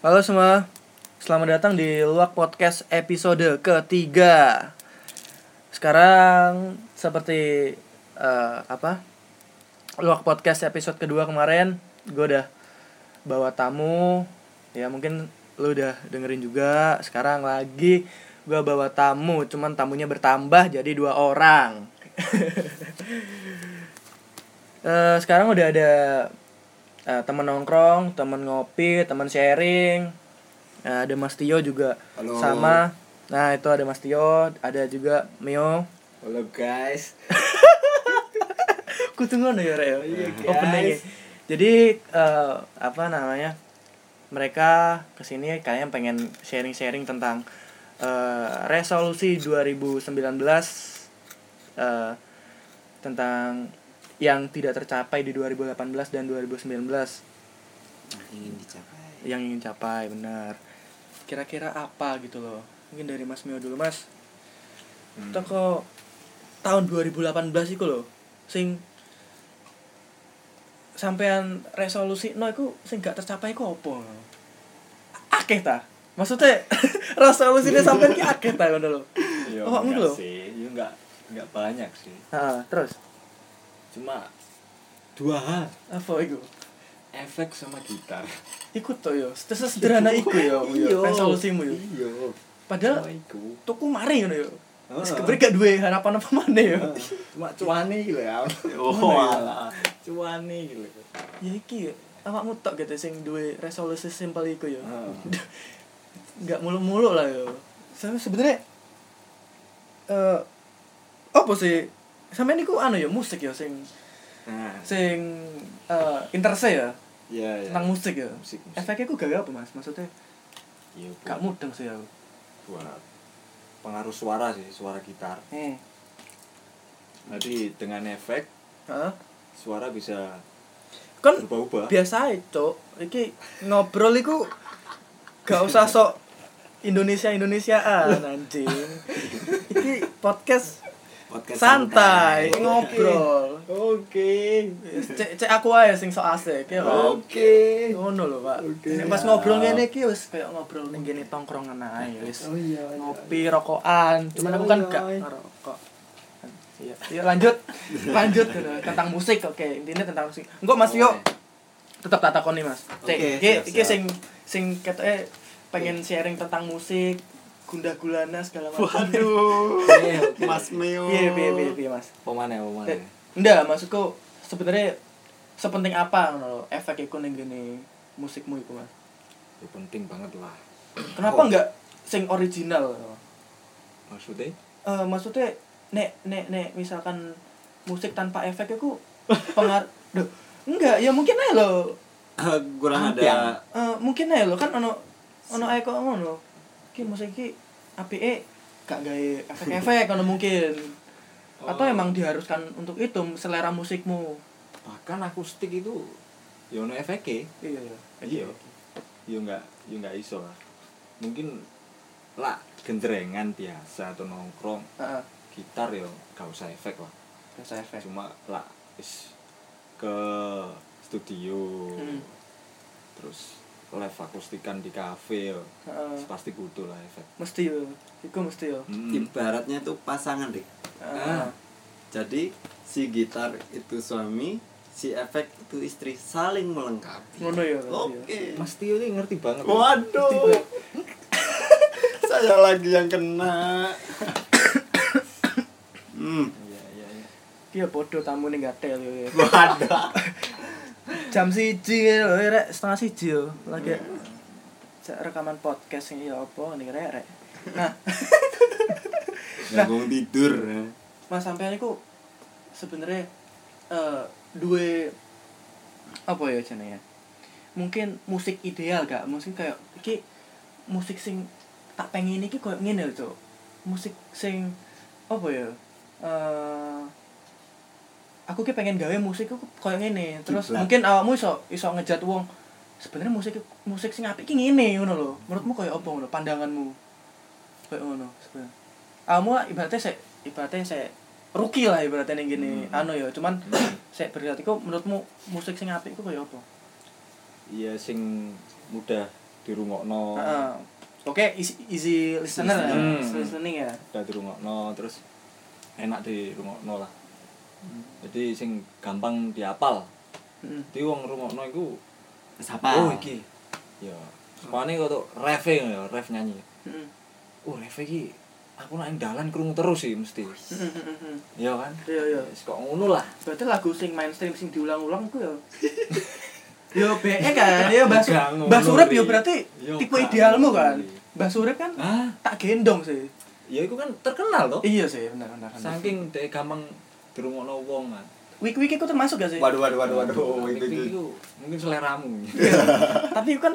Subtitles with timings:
[0.00, 0.64] Halo semua,
[1.20, 4.72] selamat datang di Luak Podcast episode ketiga.
[5.68, 7.76] Sekarang seperti
[8.16, 9.04] eh, apa?
[10.00, 11.76] Luak Podcast episode kedua kemarin,
[12.08, 12.48] gue udah
[13.28, 14.24] bawa tamu.
[14.72, 15.28] Ya mungkin
[15.60, 16.96] lu udah dengerin juga.
[17.04, 18.08] Sekarang lagi
[18.48, 21.84] gue bawa tamu, cuman tamunya bertambah jadi dua orang.
[24.80, 25.90] Eh, sekarang udah ada
[27.10, 30.14] eh, teman nongkrong, teman ngopi, teman sharing.
[30.86, 32.38] Nah, ada Mas Tio juga Halo.
[32.38, 32.94] sama.
[33.28, 35.84] Nah, itu ada Mas Tio, ada juga Mio.
[36.22, 37.18] Halo guys.
[39.18, 40.06] Kudu ngono ya, Rek.
[40.06, 40.96] Iya, Openingnya.
[40.96, 41.00] guys.
[41.50, 43.58] Jadi eh, apa namanya?
[44.30, 47.42] Mereka ke sini kalian pengen sharing-sharing tentang
[47.98, 50.06] eh, resolusi 2019
[51.74, 52.12] eh,
[53.02, 53.68] tentang
[54.20, 55.74] yang tidak tercapai di 2018
[56.12, 56.68] dan 2019
[58.36, 59.04] Ingin dicapai.
[59.24, 60.60] yang ingin capai benar.
[61.24, 62.60] Kira-kira apa gitu loh?
[62.92, 64.04] Mungkin dari Mas Mio dulu Mas.
[65.10, 65.34] Hmm.
[65.34, 65.82] toko
[66.62, 67.26] tahun 2018
[67.74, 68.06] itu loh
[68.46, 68.78] sing
[70.94, 74.04] sampean resolusi no iku sing gak tercapai ku apa?
[75.32, 75.82] Akeh ta?
[76.14, 76.60] Maksudnya
[77.24, 79.02] resolusinya sampean ki akeh ta ngono lho?
[79.66, 79.82] Oh,
[80.14, 80.92] sih, ya enggak
[81.32, 82.14] enggak banyak sih.
[82.30, 82.94] Heeh, terus
[83.90, 84.26] Cuma
[85.12, 86.38] dua hal, apa iku
[87.10, 88.22] efek sama gitar.
[88.70, 92.08] ikut to yo sederhana iku yo yo resolusimu yo Iya.
[92.64, 93.58] padahal iku.
[93.64, 94.50] tuku mari ngono yo.
[94.90, 96.78] Sebenarnya gak duwe harapan apa mana yo
[97.30, 98.42] Cuma cuani gitu ya.
[98.78, 99.38] Oh, ya?
[99.38, 99.70] alah.
[100.02, 100.82] Cuani gitu.
[101.40, 105.10] ya iki awakmu tok gitu sing duwe resolusi simpel iku yo Heeh.
[106.42, 107.52] nggak mulu-mulu lah yo
[107.92, 108.62] saya sebenarnya
[110.06, 110.38] eh
[111.30, 111.86] apa sih
[112.30, 113.74] sampe niku anu ya musik ya sing
[114.40, 115.20] Nah, sing
[115.86, 116.88] eh interest ya
[117.28, 117.70] iya ya.
[117.70, 118.58] tentang musik ya musik.
[118.58, 118.74] musik.
[118.74, 120.08] efeknya ku gak apa mas maksudnya
[120.90, 122.02] Iya, gak mudeng sih aku
[122.66, 122.98] buat
[123.80, 125.38] pengaruh suara sih, suara gitar.
[125.48, 125.78] hmm.
[127.30, 128.48] Jadi dengan efek
[128.86, 129.12] Heeh.
[129.52, 130.34] suara bisa
[131.20, 131.86] kan berubah-ubah.
[131.86, 133.30] biasa cok iki
[133.62, 134.48] ngobrol iku
[135.44, 136.16] gak usah sok
[136.80, 138.66] Indonesia Indonesiaan anjing
[139.68, 140.79] iki podcast
[141.30, 142.50] Podcast santai.
[142.58, 143.62] ngobrol.
[143.70, 144.66] Oke.
[145.14, 147.94] cek cek aku aja sing sok asik ya Oke.
[147.94, 148.58] ngono lho pak.
[148.60, 148.98] Oke.
[148.98, 152.50] Nek pas ngobrol ngene iki wis kayak ngobrol ning kene tongkrongan ae wis.
[152.50, 152.82] Oh iya.
[152.98, 154.26] ngopi rokokan.
[154.34, 155.18] Cuman Iya, aku kan iya, gak iya.
[155.22, 155.78] ngerokok.
[156.80, 157.56] Iya iya lanjut.
[158.16, 158.70] Lanjut gitu.
[158.82, 159.66] tentang musik oke.
[159.80, 160.44] Intinya tentang musik.
[160.58, 161.08] Enggak mas yo.
[162.00, 162.82] Tetap tak takoni mas.
[163.06, 164.02] Cek iki iki sing
[164.42, 165.30] sing ketoke
[165.70, 167.22] pengen sharing tentang musik
[167.70, 169.86] gundah gulana segala macam Waduh.
[170.42, 171.06] Mas Meo.
[171.06, 172.90] piye piye piye piye mas Pemane, pemane.
[172.90, 172.98] Eh,
[173.32, 174.10] enggak maksudku
[174.42, 174.98] sebenarnya
[175.54, 177.78] sepenting apa ngono efek iku ning gini
[178.16, 178.90] musikmu iku mas
[179.56, 180.56] Ya, penting banget lah.
[181.14, 181.46] kenapa Oh.
[181.46, 181.66] enggak
[182.02, 182.90] sing original
[184.08, 184.50] Maksudnya?
[184.82, 185.46] Eh maksudnya
[185.90, 187.30] nek nek nek misalkan
[187.84, 188.98] musik tanpa efek itu
[189.54, 190.26] pengar Duh,
[190.64, 191.94] enggak ya mungkin aja lo
[192.82, 194.90] kurang ada- Eh, mungkin aja lo kan ono
[195.48, 196.34] ono ae kok ngono
[196.90, 197.54] ki musik ki
[197.94, 198.42] apike
[198.84, 200.74] gak gawe efek-efek ono mungkin
[201.60, 201.92] atau Oh.
[201.92, 204.34] emang diharuskan untuk itu selera musikmu
[204.80, 205.92] bahkan akustik itu
[206.68, 207.44] ya ono efeknya.
[207.60, 208.46] iya iya Iya.
[209.26, 210.56] Ya enggak, ya enggak iso lah.
[211.20, 211.60] Mungkin
[212.34, 215.22] lah gendrengan biasa atau nongkrong Heeh,
[215.52, 217.12] gitar ya gak usah efek lah.
[217.54, 218.64] biasa efek Cuma lah
[218.96, 219.36] wis
[219.96, 220.16] ke
[221.02, 221.92] studio.
[221.92, 222.24] Hmm.
[223.14, 223.59] Terus
[223.92, 225.58] live akustikan di kafe ya.
[225.84, 227.26] Heeh, pasti kudu lah efek.
[227.36, 227.82] mesti yo
[228.20, 229.10] iku mesti yo Hmm.
[229.12, 230.62] ibaratnya tuh pasangan deh
[231.00, 231.46] Heeh.
[232.08, 234.58] jadi si gitar itu suami
[234.90, 237.88] si efek itu istri saling melengkapi ngono ya ya.
[237.88, 239.64] oke Mas Tio ini ngerti banget.
[239.64, 240.50] waduh
[242.28, 243.90] saya lagi yang kena
[246.12, 247.26] hmm Iya, iya, iya.
[247.72, 249.12] Iya bodoh tamu nih gatel yo.
[249.20, 249.28] yo.
[249.40, 250.10] waduh
[251.30, 253.54] Jam siji lho, rek setengah siji yo.
[253.70, 253.94] Lagi
[255.06, 257.26] rekaman podcast ini ya apa nih rek rek.
[257.78, 257.94] Nah,
[259.74, 260.58] ganggu tidur
[261.30, 262.02] Mas sampean iku
[262.74, 263.30] sebenarnya
[263.94, 264.22] eh
[264.58, 265.06] dua
[266.26, 267.00] apa ya jenenge ya?
[267.78, 269.30] Mungkin musik ideal gak?
[269.30, 270.26] Mungkin kayak iki
[270.90, 271.46] musik sing
[271.94, 273.34] tak pengen iki koyo ngene lho, Cuk.
[273.86, 274.74] Musik sing
[275.30, 275.70] apa ya?
[276.26, 277.19] Eh
[278.50, 280.42] aku ki pengen gawe musik ku koyo ngene.
[280.42, 280.82] Terus Kiblat.
[280.82, 282.42] mungkin awakmu iso iso ngejat wong
[282.98, 283.54] sebenarnya musik
[283.86, 285.30] musik sing apik ki ngene ngono lho.
[285.46, 286.84] Menurutmu koyo apa ngono pandanganmu?
[287.86, 288.72] Koyo ngono sebenarnya.
[289.24, 291.06] Awakmu ibaratnya sik ibaratnya sik
[291.50, 292.98] rookie lah ibaratnya ning gini Hmm.
[293.06, 293.58] anu ya cuman
[294.16, 296.58] sik berarti kok menurutmu musik sing apik ku koyo apa?
[297.70, 298.50] Iya sing
[298.90, 299.30] mudah
[299.62, 300.70] dirungokno Heeh.
[301.20, 302.96] Oke, easy, easy listener ya.
[302.96, 303.20] Hmm.
[303.20, 303.92] Easy listening ya.
[304.10, 305.20] udah dirungokno terus
[305.94, 307.10] enak dirungokno lah
[308.20, 310.04] jadi sing gampang diapal
[310.60, 310.82] Heeh.
[310.90, 311.86] jadi wong rungokno iku
[312.60, 312.92] Siapa?
[312.98, 313.40] oh iki
[314.00, 314.16] ya
[314.56, 317.06] sepane kok tuh ref ya ref nyanyi Heeh.
[317.64, 318.28] oh ref iki
[318.76, 320.44] aku nak ing dalan krungu terus sih mesti
[321.56, 322.40] iya kan Iya, iya.
[322.44, 325.52] Kok ngono lah Berarti lagu sing mainstream sing diulang-ulang ku ya.
[326.90, 328.18] Yo BE kan, ya Mbah
[328.66, 330.96] Mbah Surip yo berarti Yo, tipe gak idealmu kan.
[331.36, 333.28] Mbah Surip kan ah tak gendong sih.
[333.68, 335.70] ya iku kan terkenal toh Iya sih, benar benar.
[335.70, 335.78] benar.
[335.78, 336.82] saking dhek gampang
[337.40, 338.26] dirungokno wong kan
[338.60, 339.56] Wiki-wiki ku termasuk gak sih?
[339.56, 340.36] Waduh waduh waduh waduh.
[340.36, 341.08] Oh, itu itu.
[341.08, 342.44] iku mungkin seleramu
[343.40, 343.72] Tapi kan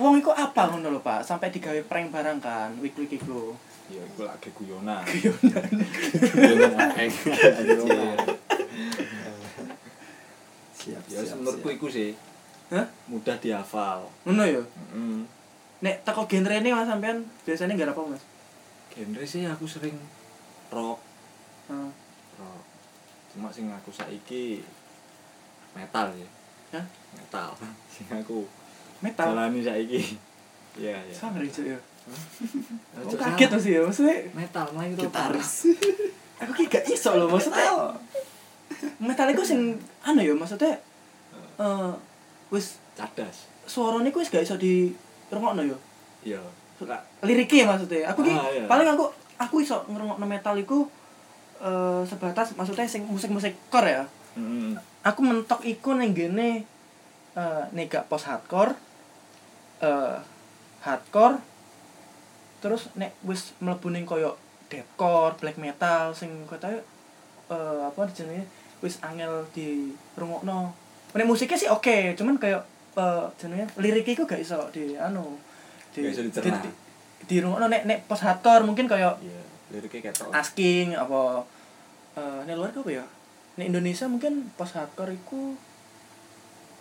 [0.00, 1.20] wong iku apa ngono lho, Pak?
[1.20, 3.52] Sampai digawe prank barang kan, wiki-wiki ku.
[3.86, 5.36] ya iku lagi guyonan aeng.
[6.96, 7.76] Anjir.
[10.76, 11.36] Siap ya siap.
[11.36, 11.76] menurutku siap.
[11.76, 12.10] iku sih
[12.66, 12.86] Hah?
[13.06, 14.62] mudah dihafal Ngono ya.
[14.90, 15.20] mm.
[15.76, 18.22] Nek teko genre ini Mas sampean biasanya enggak apa, Mas?
[18.90, 19.94] genre sih aku sering
[20.72, 20.98] rock
[21.68, 21.90] Heeh.
[23.36, 24.64] Cuma sing aku saiki
[25.72, 26.28] metal ya
[26.72, 26.84] Hah?
[27.12, 27.52] metal
[27.92, 28.48] sing aku
[28.98, 29.28] Metal.
[29.28, 30.00] jalani saiki
[30.80, 31.76] iya iya Sangar itu ya.
[32.96, 33.60] Aku kaget salah.
[33.60, 35.74] sih ya, maksudnya metal main itu Gitaris.
[36.40, 37.66] aku ki gak iso loh maksudnya.
[38.96, 40.76] Metal iku sing anu ya maksudnya
[41.56, 41.92] eh
[42.48, 44.94] wis cadas suarane ku wis gak iso di
[45.28, 45.76] rungokno ya.
[46.22, 46.40] iya
[47.20, 48.12] Liriknya maksudnya.
[48.12, 48.64] Aku ki Ah, iya.
[48.64, 49.04] paling aku
[49.36, 50.86] aku iso ngrungokno metal iku
[51.62, 54.04] eh sebatas maksudnya sing musik-musik core ya.
[54.36, 54.76] mm.
[55.06, 56.66] Aku mentok iku ning gene
[57.36, 58.72] eh nek gak post hardcore
[59.84, 60.16] eh
[60.82, 61.38] hardcore
[62.64, 64.34] terus nek wis mlebu ning koyo
[64.66, 66.82] deathcore, black metal sing katanya
[67.52, 68.44] eh apa jenenge
[68.82, 70.74] wis angel di rungokno.
[71.16, 72.64] Nek musiknya sih oke, cuman kayak
[72.96, 75.38] eh jenenge liriknya iku gak iso di anu
[75.94, 76.60] Gak iso dicerna.
[76.60, 76.70] di,
[77.24, 81.42] di rungokno nek nek post hardcore mungkin kayak iya liriknya ketok asking apa
[82.16, 83.04] eh nek luar apa ya?
[83.56, 85.56] Nek Indonesia mungkin post hardcore iku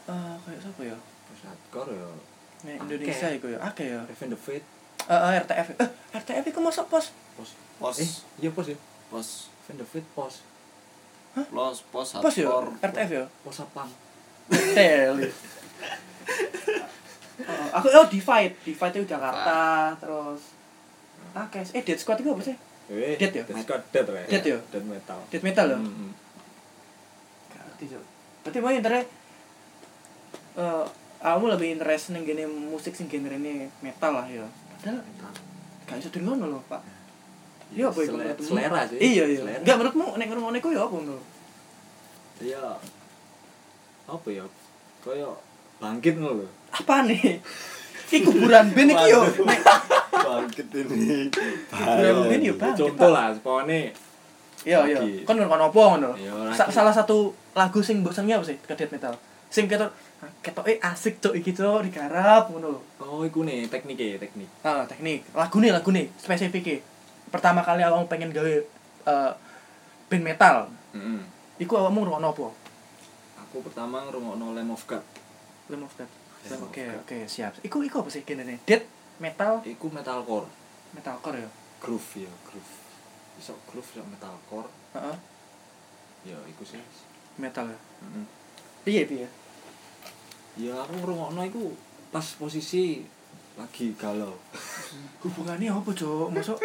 [0.06, 0.98] eh kayak siapa ya?
[1.26, 2.08] Terus hardcore ya
[2.66, 2.82] Akeh.
[2.82, 4.02] Indonesia iku ya, akeh ya.
[4.06, 4.68] Revenge the Fate
[5.06, 5.68] Eh eh, RTF.
[5.78, 7.14] Eh RTF iku masuk pos.
[7.38, 7.96] pos Pos.
[8.02, 8.10] eh
[8.42, 8.78] iya pos ya
[9.12, 9.50] Pos.
[9.66, 10.34] Revenge the Fate pos
[11.36, 12.48] Pos pos Pos ya?
[12.82, 13.26] RTF ya?
[13.44, 13.90] pos apang
[14.78, 15.18] Tel.
[17.46, 20.56] Oh, aku oh Divide, Divide itu Jakarta, terus
[21.36, 22.56] Oke, eh Dead Squad itu apa sih?
[22.86, 23.44] Eh Dead ya?
[23.44, 24.58] Dead Squad Dead ya Dead ya?
[24.70, 25.78] Dead metal Dead metal ya?
[25.78, 26.12] Mm, mm.
[27.50, 28.04] Gak ngerti Cok.
[28.44, 29.10] Berarti mau interest
[30.56, 30.86] eh
[31.20, 34.46] kamu lebih interest ning gini musik sing genre ini metal lah ya.
[34.78, 35.02] Padahal
[35.86, 36.82] gak iso ngono lho, Pak.
[37.74, 38.46] Iya apa Sele- menurutmu?
[38.46, 39.42] selera sih Iya iya.
[39.58, 41.18] Enggak menurutmu nek ngrungokne iku ya apa ngono?
[42.44, 42.78] iya
[44.06, 44.44] apa ya
[45.02, 45.30] kaya
[45.80, 47.40] bangkit lho Apa nih?
[48.06, 49.22] Iki kuburan band iki yo.
[49.46, 49.60] Nek
[50.14, 51.30] Bangkit ini.
[51.74, 52.74] kuburan band yo bang.
[52.78, 53.92] contoh lah sepone
[54.66, 54.98] Iya iya.
[54.98, 55.22] Lagi.
[55.30, 56.12] Kon apa ngono?
[56.18, 59.14] Iya, salah satu lagu sing bosannya apa sih ke death metal?
[59.54, 59.94] Sing ketok
[60.42, 62.82] ketoke asik cok iki cok digarap ngono lho.
[62.98, 65.22] oh iku nih teknik teknik Ah, teknik.
[65.38, 66.82] Lagu nih, lagu nih, spesifik
[67.30, 68.54] Pertama kali awang pengen gawe
[69.06, 69.32] eh,
[70.10, 70.66] band metal.
[70.98, 71.22] Mm-mm.
[71.62, 72.48] Iku awakmu ngrungokno apa?
[73.56, 75.00] aku pertama ngrungokno Lamb of God
[75.72, 76.12] Lamb of God.
[76.46, 77.58] Oke, oke, siap.
[77.66, 78.62] Iku iku apa sih genrenya?
[78.70, 78.86] Death
[79.18, 80.46] metal, iku metalcore
[80.92, 81.50] metalcore ya.
[81.80, 82.74] groove ya groove
[83.40, 85.18] iso groove iso metalcore Heeh,
[86.32, 86.80] ya iku sih
[87.40, 87.80] metal ya.
[88.04, 88.26] Mm-mm.
[88.84, 89.28] Piye piye?
[90.56, 91.76] ya aku ngrungokno iku
[92.16, 93.04] pas posisi
[93.60, 94.36] lagi galau
[95.24, 96.32] Hubungannya apa, Cuk?
[96.32, 96.60] Masuk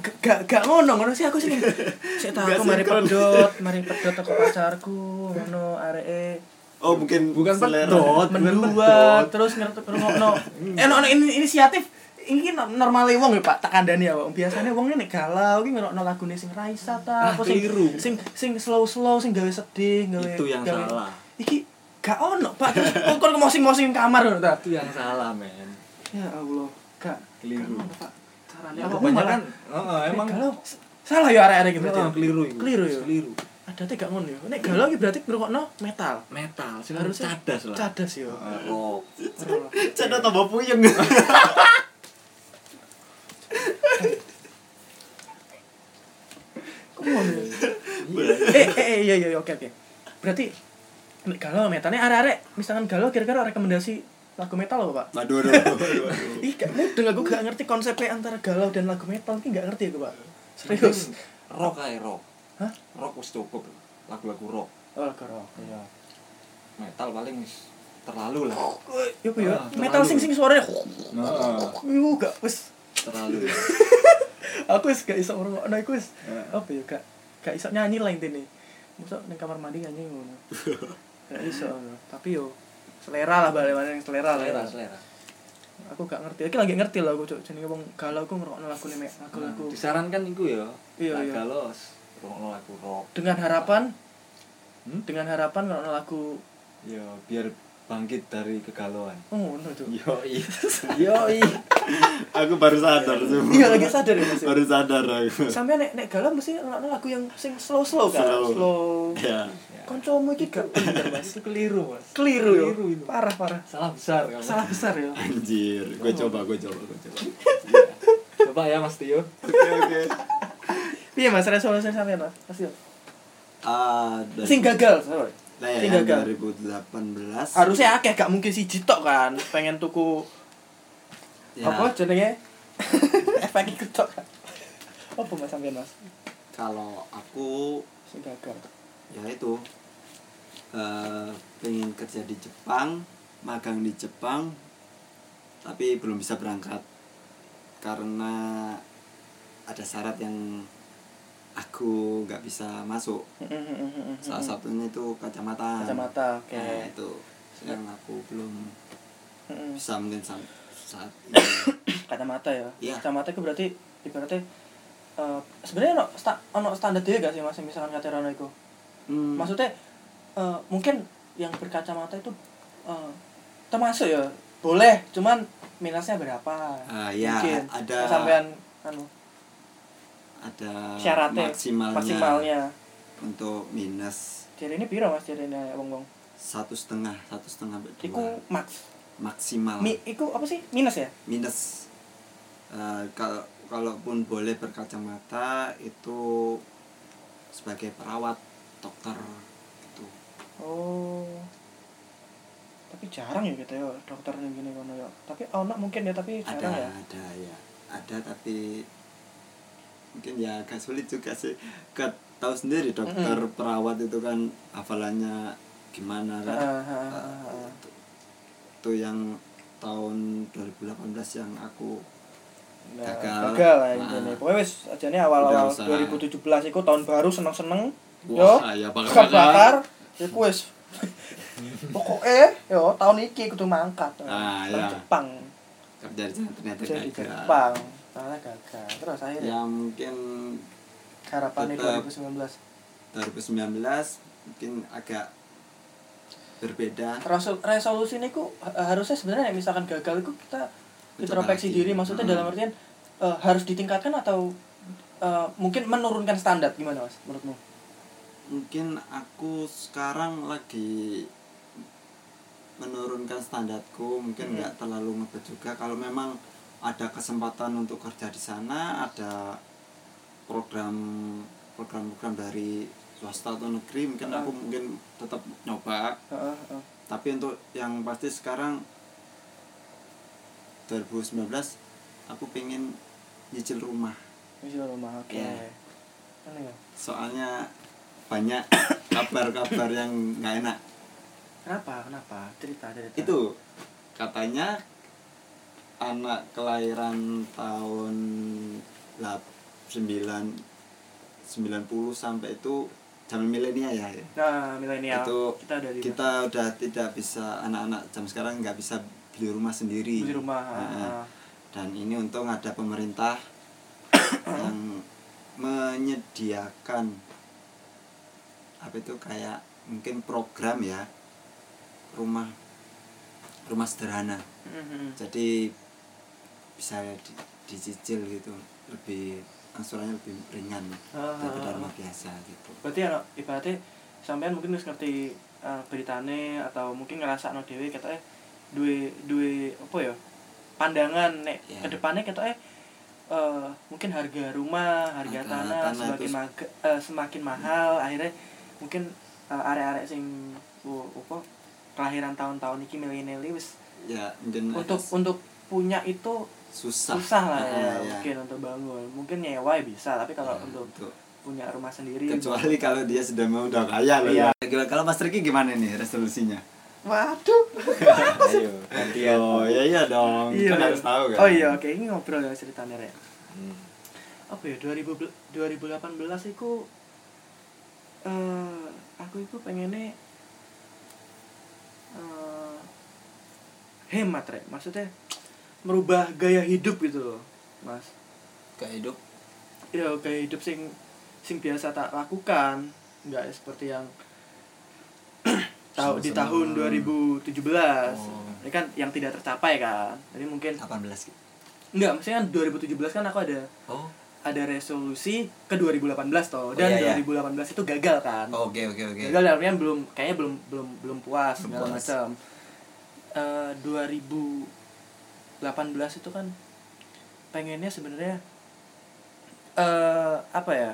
[0.00, 1.52] gak gak ngono ngono sih aku sih
[2.20, 6.40] sik tak aku mari pedot mari pedot teko pacarku ngono areke
[6.80, 8.28] Oh mungkin Bukan pedot.
[8.32, 10.30] mendua terus ngerti ngrungokno
[10.74, 11.84] eh ono ini inisiatif.
[12.20, 14.30] Ini normale wong ya Pak tak kandani ya wong.
[14.30, 17.60] Biasanya wong nek galau ki ngrungokno lagune sing Raisa ta Ah, apa sing
[17.96, 21.10] sing sing slow-slow sing gawe sedih gawe Itu yang gawe- salah.
[21.36, 21.68] iki
[22.00, 22.72] gak ono Pak.
[22.72, 24.56] Terus kok mosing-mosing kamar ngono ta.
[24.56, 25.68] Itu yang salah men.
[26.10, 27.76] Ya Allah gak Keliru.
[27.92, 28.08] Pak.
[28.46, 30.28] Carane ya kebanyakan heeh emang
[31.00, 32.42] salah ya arek-arek iki Heeh, keliru.
[32.54, 33.00] Keliru ya?
[33.02, 33.32] keliru
[33.80, 37.64] ada teh gak ngono ya nek galau iki berarti ngrungokno metal metal sih Harusnya cadas
[37.72, 38.68] lah cadas ya Heeh,
[39.48, 40.84] rock Canda tambah puyeng.
[46.92, 47.44] Kok ngono ya?
[48.52, 49.68] eh, eh, eh, iya, iya, iya, oke, oke.
[50.20, 50.52] Berarti,
[51.24, 54.04] nek galau metalnya arek-arek, misalkan galau kira-kira rekomendasi
[54.36, 55.06] lagu metal apa, Pak?
[55.16, 55.40] Waduh.
[55.40, 56.44] waduh.
[56.44, 59.88] Ih, gak mudeng aku gak ngerti konsepnya antara galau dan lagu metal, ini gak ngerti
[59.88, 60.12] aku, Pak.
[60.60, 61.16] Serius.
[61.50, 62.29] rock aja rock
[62.60, 62.72] Hah?
[62.94, 63.64] rock wis cukup
[64.06, 65.80] lagu-lagu rock Oh, lagu rock, iya.
[66.76, 67.70] metal paling wis
[68.02, 68.56] terlalu lah
[69.20, 70.66] Yo ya, Ah, metal sing sing suaranya.
[71.12, 73.54] nah, Yo gak wis terlalu ya.
[74.72, 76.42] aku wis gak iso ngrungokno iku wis Ya.
[76.50, 77.02] apa ya gak
[77.40, 78.44] gak iso nyanyi lah intine.
[78.96, 80.34] Mosok ning kamar mandi nyanyi ngono.
[81.30, 81.70] Gak iso.
[82.10, 82.50] Tapi yo
[83.00, 84.42] selera lah balik mana yang selera lah.
[84.42, 84.60] ya.
[84.62, 84.98] selera
[85.88, 86.44] Aku gak ngerti.
[86.44, 89.70] Iki lagi ngerti lah aku cuk jenenge wong galau aku ngrungokno lagu mek lagu-lagu Nah,
[89.70, 90.66] disarankan iku ya
[90.98, 91.32] Iya, iya.
[91.34, 93.82] galos rungokno lagu rock dengan harapan
[94.80, 95.04] Hmm?
[95.04, 96.22] dengan harapan ngrungokno lagu
[96.82, 97.52] ya biar
[97.84, 99.86] bangkit dari kegalauan oh ngono cuk.
[99.90, 100.14] yo
[101.02, 101.12] yo
[102.32, 104.40] aku baru sadar semua Iya lagi sadar ya Mas.
[104.40, 104.46] ya?
[104.46, 108.24] baru sadar aku Sampai nek nek galau mesti ngrungokno lagu yang sing slow-slow kan.
[108.24, 108.46] Slow.
[108.48, 108.84] Slow.
[109.18, 109.44] ya
[109.84, 111.28] Koncomu iki gak bener Mas.
[111.30, 112.64] itu keliru mas Keliru yo.
[112.70, 113.04] Keliru itu.
[113.04, 113.60] Parah parah.
[113.64, 115.10] salah besar kamu Salah besar ya.
[115.12, 117.18] anjir gue coba gue coba gue coba
[117.68, 117.82] Iya.
[118.48, 120.00] coba ya mas Tio oke oke
[121.20, 122.32] Iya Mas resolusi sampean Mas.
[122.56, 122.70] Yo.
[123.60, 125.28] ah dari- Sing gagal, sorry.
[125.60, 126.32] lah ya sing gagal.
[126.32, 129.36] 2018 Harusnya akeh gak mungkin siji tok kan.
[129.52, 130.24] Pengen tuku
[131.52, 132.40] ya, apa jenenge?
[133.44, 134.08] Efek iku tok.
[135.12, 135.92] Apa Mas sampean Mas?
[136.50, 138.52] kalau aku Sing gagal.
[139.10, 139.56] ya itu
[140.70, 143.00] eh pengen kerja di Jepang
[143.40, 144.52] magang di Jepang
[145.60, 146.80] tapi belum bisa berangkat
[147.78, 148.32] karena
[149.62, 150.64] ada syarat yang
[151.52, 151.90] aku
[152.24, 153.22] nggak bisa masuk.
[154.20, 155.82] Salah satunya itu kacamata.
[155.82, 156.54] Kacamata oke.
[156.54, 157.08] Nah, itu
[157.60, 158.52] yang aku belum
[159.48, 159.74] Mm-mm.
[159.74, 160.46] bisa mungkin sam-
[160.86, 161.36] saat ini.
[162.10, 162.66] Kacamata ya?
[162.80, 162.94] Iya.
[162.96, 163.66] kacamata itu berarti
[164.02, 164.40] ibaratnya
[165.14, 168.46] eh, sebenarnya ono sta ono standar dia gak sih mas misalkan kacamata itu?
[169.06, 169.68] Hmm, maksudnya
[170.34, 171.02] eh, mungkin
[171.36, 172.30] yang berkacamata itu
[172.84, 173.10] eh,
[173.68, 174.22] termasuk ya
[174.60, 175.44] boleh cuman
[175.78, 176.76] minusnya berapa?
[176.84, 178.44] Ah, ya, mungkin ada- sampean
[178.82, 179.04] anu
[180.40, 182.60] ada syaratnya maksimalnya, maksimalnya.
[183.20, 186.04] untuk minus jadi ini piro mas jadi ini wong wong
[186.40, 187.92] satu setengah satu setengah dua.
[188.00, 188.88] iku max.
[189.20, 189.84] Maksimal.
[189.84, 190.64] Mi iku apa sih?
[190.72, 191.08] Minus ya?
[191.28, 191.86] Minus.
[192.72, 196.56] Eh, kalau kalaupun boleh berkacamata itu
[197.52, 198.40] sebagai perawat
[198.80, 199.12] dokter
[199.84, 200.08] gitu.
[200.64, 201.28] Oh.
[202.90, 205.08] Tapi jarang ya gitu ya dokter yang gini kono ya.
[205.28, 206.88] Tapi ono mungkin ya tapi ada ya?
[206.88, 207.56] ada ya.
[207.92, 208.80] Ada tapi
[210.10, 211.54] mungkin ya agak sulit juga sih
[211.92, 212.06] Ke,
[212.38, 215.54] tahu sendiri dokter perawat itu kan hafalannya
[215.90, 217.68] gimana kan ah, Eh, ah, ah.
[217.68, 217.88] itu,
[218.80, 219.38] itu yang
[219.78, 222.00] tahun 2018 yang aku
[222.90, 223.54] Nah, Gagal.
[223.54, 224.34] gagal lah Nah.
[224.34, 225.86] Pokoknya wis ajane awal-awal Udah usah.
[225.86, 226.42] 2017
[226.74, 227.94] iku tahun baru seneng-seneng.
[228.26, 229.74] Yo, ya bakar bakar.
[230.18, 230.66] Iku wis.
[231.94, 234.10] Pokoknya yo tahun iki kudu mangkat.
[234.26, 234.90] Ah, Nang iya.
[234.90, 235.26] Jepang.
[236.00, 237.72] kerja di sana ternyata gagal Jepang.
[238.20, 238.86] Ternyata gagal.
[238.94, 240.14] Terus akhirnya ya mungkin
[241.26, 242.04] harapannya tetap.
[242.04, 242.36] 2019.
[243.10, 243.80] 2019
[244.42, 245.26] mungkin agak
[246.58, 250.68] berbeda Resol- resolusi ini ku ha- harusnya sebenarnya misalkan gagal itu kita
[251.16, 252.32] introspeksi diri maksudnya Hmm.
[252.36, 252.70] dalam artian
[253.18, 254.52] eh, harus ditingkatkan atau
[255.18, 257.56] eh, mungkin menurunkan standar gimana mas menurutmu
[258.48, 261.24] mungkin aku sekarang lagi
[262.78, 264.56] menurunkan standarku mungkin Hmm.
[264.56, 266.36] nggak terlalu ngebet juga kalau memang
[266.80, 269.60] ada kesempatan untuk kerja di sana ada
[270.48, 270.96] program
[271.76, 272.88] program-program dari
[273.20, 274.08] swasta atau negeri.
[274.16, 276.16] Mungkin aku mungkin tetap nyoba.
[276.32, 276.82] Heeh, heeh.
[277.04, 278.80] tapi untuk yang pasti sekarang
[280.88, 281.46] 2019
[282.32, 282.96] aku pengen
[283.52, 284.16] nyicil rumah.
[284.64, 285.36] Misal rumah oke.
[285.36, 285.68] Iya.
[286.48, 286.74] Aneh ya?
[286.96, 287.68] soalnya
[288.32, 288.64] banyak
[289.14, 290.78] kabar-kabar yang nggak enak.
[291.64, 291.94] Kenapa?
[292.08, 292.38] Kenapa?
[292.56, 293.16] Cerita cerita.
[293.20, 293.52] Itu
[294.16, 294.80] katanya
[296.00, 298.16] anak kelahiran tahun
[299.20, 300.62] 9 90
[302.14, 302.86] sampai itu
[303.30, 305.22] zaman milenial ya nah milenial.
[305.22, 308.98] Itu kita ada di kita udah tidak bisa anak-anak jam sekarang nggak bisa
[309.34, 310.26] beli rumah sendiri.
[310.26, 311.24] Di rumah Nah, ah,
[311.70, 313.38] dan ini untung ada pemerintah
[314.62, 314.98] yang
[315.60, 317.14] menyediakan
[318.80, 321.04] apa itu kayak mungkin program ya
[322.16, 322.48] rumah
[323.70, 324.40] rumah sederhana.
[324.66, 325.14] Mhm.
[325.14, 325.70] jadi
[326.80, 327.32] bisa di,
[327.68, 328.56] dicicil gitu
[328.88, 330.82] lebih angsurannya lebih ringan
[331.12, 331.96] Ah, daripada ah, rumah ah.
[332.00, 333.76] biasa gitu berarti ano, ibaratnya
[334.20, 338.16] sampean mungkin wis ngerti uh, beritane atau mungkin ngerasa no dewe katanya
[338.72, 340.14] duwe duwe apa ya
[340.76, 341.84] pandangan nek Ya.
[341.84, 342.56] ke depannya katanya
[343.28, 348.32] uh, mungkin harga rumah harga tanah, tanah semakin maga- eh, semakin mahal akhirnya
[348.80, 349.02] mungkin
[349.48, 350.24] uh, arek-arek sing
[350.82, 351.36] uh, apa
[351.92, 353.76] kelahiran tahun-tahun iki milenial wis
[354.08, 354.32] ya
[354.72, 355.36] untuk untuk
[355.68, 357.92] punya itu susah susah lah ya, ya.
[358.08, 362.28] mungkin untuk bangun mungkin nyewa ya bisa tapi kalau Ya, untuk untuk- punya rumah sendiri
[362.30, 364.48] kecuali kalau dia sudah mau udah kaya loh Iya.
[364.52, 364.68] ya.
[364.68, 366.60] Gimana- kalau Mas Riki gimana nih resolusinya
[367.00, 367.64] waduh
[368.46, 370.76] ayo gantian Oh iya iya dong, Iya.
[370.76, 371.38] kan harus tahu kan.
[371.38, 373.12] oh iya oke ini ngobrol ya ceritanya ya
[373.50, 373.72] Hmm.
[374.46, 376.70] apa ya 2000 bel- 2018 itu
[378.22, 378.80] eh
[379.16, 380.12] aku itu pengennya
[382.12, 382.76] eh
[384.10, 385.08] hemat rek maksudnya
[385.86, 387.40] merubah gaya hidup gitu loh
[387.84, 388.12] mas.
[388.76, 389.16] Gaya hidup?
[389.90, 390.88] Iya gaya hidup sing
[391.40, 392.92] sing biasa tak lakukan.
[393.26, 394.04] Nggak seperti yang
[395.98, 398.44] tahu di tahun 2017 oh.
[398.64, 400.16] ini kan yang tidak tercapai kan?
[400.36, 400.88] Jadi mungkin 18
[401.28, 401.40] gitu
[401.90, 403.60] enggak maksudnya 2017 kan aku ada
[403.90, 404.06] oh.
[404.46, 407.50] ada resolusi ke 2018 toh oh, dan dua iya, iya.
[407.50, 408.46] 2018 itu gagal kan?
[408.54, 409.18] Oke oh, oke okay, oke.
[409.18, 409.28] Okay.
[409.34, 412.26] gagal artinya belum kayaknya belum belum belum puas belum macam.
[413.30, 414.79] Eh, uh, 2000
[415.60, 416.48] 18 itu kan
[417.54, 418.36] pengennya sebenarnya
[419.78, 420.92] eh uh, apa ya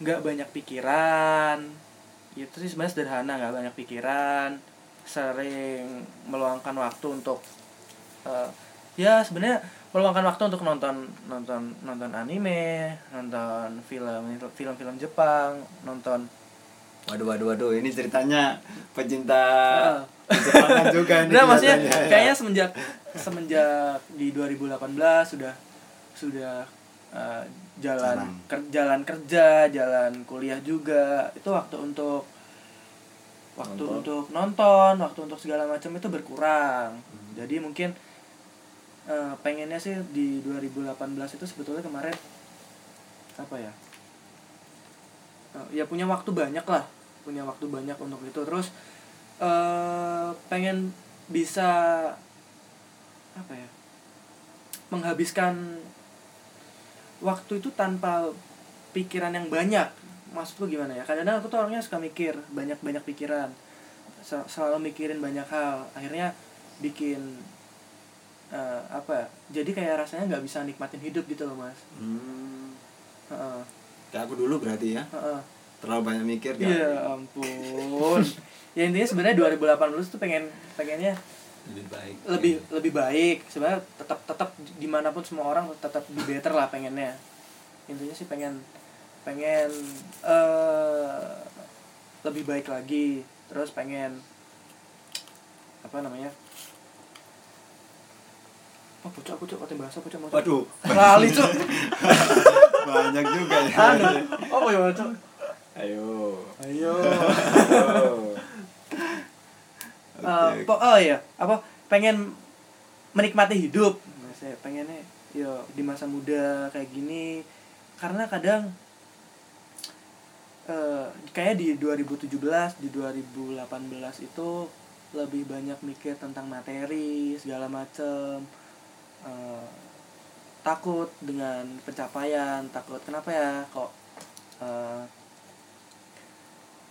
[0.00, 1.58] nggak banyak pikiran.
[2.38, 4.56] Ya, itu sih sebenarnya sederhana nggak banyak pikiran
[5.04, 7.42] sering meluangkan waktu untuk
[8.22, 8.48] uh,
[8.94, 9.58] ya sebenarnya
[9.90, 16.30] meluangkan waktu untuk nonton nonton nonton anime nonton film film film Jepang nonton
[17.10, 18.54] Waduh waduh waduh, ini ceritanya
[18.90, 19.42] pecinta
[19.90, 19.98] Ah.
[20.30, 21.34] Jepangan juga nih.
[21.34, 22.06] Nah, maksudnya kelihatannya.
[22.06, 22.70] kayaknya semenjak
[23.12, 24.78] semenjak di 2018
[25.26, 25.54] sudah
[26.14, 26.62] sudah
[27.10, 27.42] eh,
[27.80, 31.26] jalan ker- jalan kerja, jalan kuliah juga.
[31.34, 32.22] Itu waktu untuk
[33.52, 33.98] waktu Nonton.
[33.98, 36.94] untuk nonton, waktu untuk segala macam itu berkurang.
[36.94, 37.30] Hmm.
[37.34, 37.90] Jadi mungkin
[39.04, 40.94] eh, pengennya sih di 2018
[41.34, 42.14] itu sebetulnya kemarin
[43.34, 43.72] apa ya?
[45.50, 46.86] Eh, ya punya waktu banyak lah,
[47.20, 48.40] punya waktu banyak untuk itu.
[48.40, 48.68] Terus
[49.40, 50.92] eh pengen
[51.26, 51.70] bisa
[53.32, 53.68] apa ya
[54.90, 55.78] menghabiskan
[57.20, 58.32] waktu itu tanpa
[58.90, 59.86] pikiran yang banyak
[60.30, 63.50] maksudku gimana ya kadang-kadang aku tuh orangnya suka mikir banyak-banyak pikiran
[64.20, 66.34] Sel- selalu mikirin banyak hal akhirnya
[66.82, 67.38] bikin
[68.50, 69.26] eh, apa ya,
[69.62, 72.74] jadi kayak rasanya nggak bisa nikmatin hidup gitu loh mas Hmm.
[73.30, 73.62] Heeh,
[74.10, 75.06] Kayak aku dulu berarti ya.
[75.06, 75.40] heeh.
[75.80, 76.68] Terlalu banyak mikir kan.
[76.68, 78.20] Iya ampun.
[78.70, 80.46] ya intinya sebenarnya 2018 tuh pengen
[80.78, 81.18] pengennya
[81.66, 82.16] Lebih baik.
[82.28, 83.38] lebih lebih baik.
[83.48, 87.16] Sebenarnya tetap tetap di mana pun semua orang tetap di better lah pengennya.
[87.88, 88.60] Intinya sih pengen
[89.20, 89.68] pengen
[90.22, 91.28] eh
[92.22, 93.24] lebih baik lagi.
[93.48, 94.20] Terus pengen
[95.80, 96.30] apa namanya?
[99.00, 100.36] Oh, bocok, bocok, kata bahasa, bocok, bocok.
[100.36, 100.62] Waduh,
[100.92, 101.50] Lali, cok.
[102.92, 103.96] banyak juga ya.
[103.96, 105.08] Anu, oh, ya, bocok.
[105.80, 106.36] Ayo.
[106.60, 106.92] Ayo.
[110.20, 110.64] ayo.
[110.68, 111.18] Po- oh iya.
[111.40, 112.36] Apa pengen
[113.16, 113.98] menikmati hidup.
[114.20, 115.00] Nah, saya pengennya
[115.32, 117.42] yo di masa muda kayak gini.
[117.96, 118.72] Karena kadang
[120.68, 122.30] eh kayak di 2017
[122.84, 124.50] di 2018 itu
[125.10, 128.44] lebih banyak mikir tentang materi segala macem.
[129.20, 129.66] Eh,
[130.60, 133.90] takut dengan pencapaian takut kenapa ya kok
[134.60, 135.02] eh,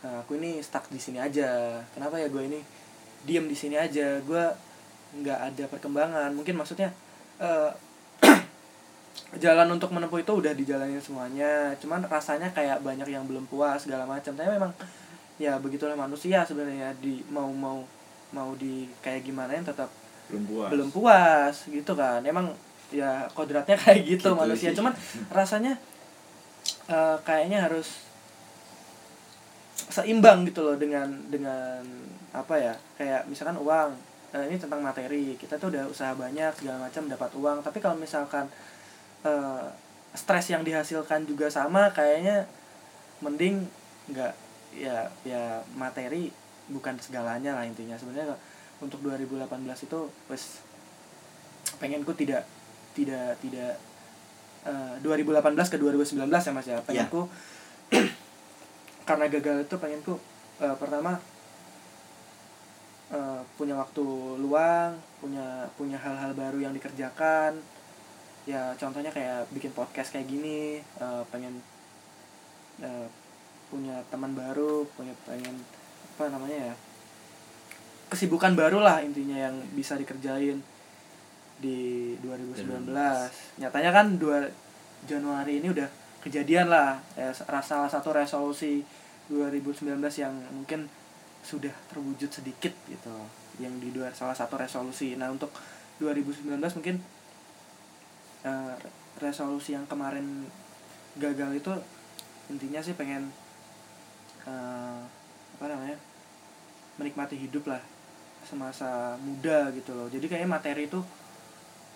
[0.01, 1.79] eh, aku ini stuck di sini aja.
[1.91, 2.59] Kenapa ya gue ini
[3.23, 4.19] diem di sini aja?
[4.21, 4.43] Gue
[5.15, 6.29] nggak ada perkembangan.
[6.31, 6.89] Mungkin maksudnya
[7.38, 7.71] eh,
[9.43, 11.73] jalan untuk menempuh itu udah dijalanin semuanya.
[11.77, 14.33] Cuman rasanya kayak banyak yang belum puas segala macam.
[14.33, 14.71] Tapi memang
[15.38, 16.95] ya begitulah manusia sebenarnya.
[16.97, 17.83] Di mau mau
[18.29, 19.89] mau di kayak gimana yang tetap
[20.29, 20.69] belum puas.
[20.69, 22.21] belum puas gitu kan.
[22.21, 22.53] Emang
[22.89, 24.69] ya kodratnya kayak gitu, Gitu manusia.
[24.73, 24.77] sih.
[24.77, 24.93] cuman
[25.29, 25.77] rasanya
[26.88, 28.09] eh, kayaknya harus
[29.89, 31.82] seimbang gitu loh dengan dengan
[32.30, 33.91] apa ya kayak misalkan uang.
[34.30, 35.34] Eh, ini tentang materi.
[35.34, 37.58] Kita tuh udah usaha banyak segala macam dapat uang.
[37.65, 38.45] Tapi kalau misalkan
[39.25, 39.65] eh,
[40.13, 42.45] stres yang dihasilkan juga sama kayaknya
[43.25, 43.65] mending
[44.10, 44.34] nggak
[44.78, 46.30] ya ya materi
[46.69, 47.97] bukan segalanya lah intinya.
[47.97, 48.38] Sebenarnya
[48.80, 49.49] untuk 2018
[49.89, 49.99] itu
[50.30, 50.62] wes
[51.82, 52.45] pengenku tidak
[52.93, 53.82] tidak tidak
[54.69, 56.78] eh, 2018 ke 2019 ya mas ya.
[56.86, 57.25] Pengenku
[59.10, 60.13] karena gagal itu pengenku
[60.62, 61.17] eh, pertama
[63.10, 64.06] eh, punya waktu
[64.38, 67.58] luang punya punya hal-hal baru yang dikerjakan.
[68.45, 71.58] Ya contohnya kayak bikin podcast kayak gini eh, pengen
[72.86, 73.10] eh,
[73.74, 75.58] punya teman baru punya pengen
[76.17, 76.76] apa namanya ya
[78.10, 80.58] kesibukan baru lah intinya yang bisa dikerjain
[81.62, 82.89] di 2019
[83.62, 85.88] nyatanya kan 2 Januari ini udah
[86.19, 88.84] kejadian lah ya, salah satu resolusi
[89.30, 90.89] 2019 yang mungkin
[91.46, 93.13] sudah terwujud sedikit gitu
[93.62, 95.15] yang di dua salah satu resolusi.
[95.15, 95.54] Nah untuk
[96.02, 96.98] 2019 mungkin
[98.44, 98.76] eh,
[99.22, 100.50] resolusi yang kemarin
[101.20, 101.72] gagal itu
[102.50, 103.30] intinya sih pengen
[104.50, 105.02] eh,
[105.60, 105.98] apa namanya
[107.00, 107.80] menikmati hidup lah
[108.44, 110.08] semasa muda gitu loh.
[110.10, 111.00] Jadi kayaknya materi itu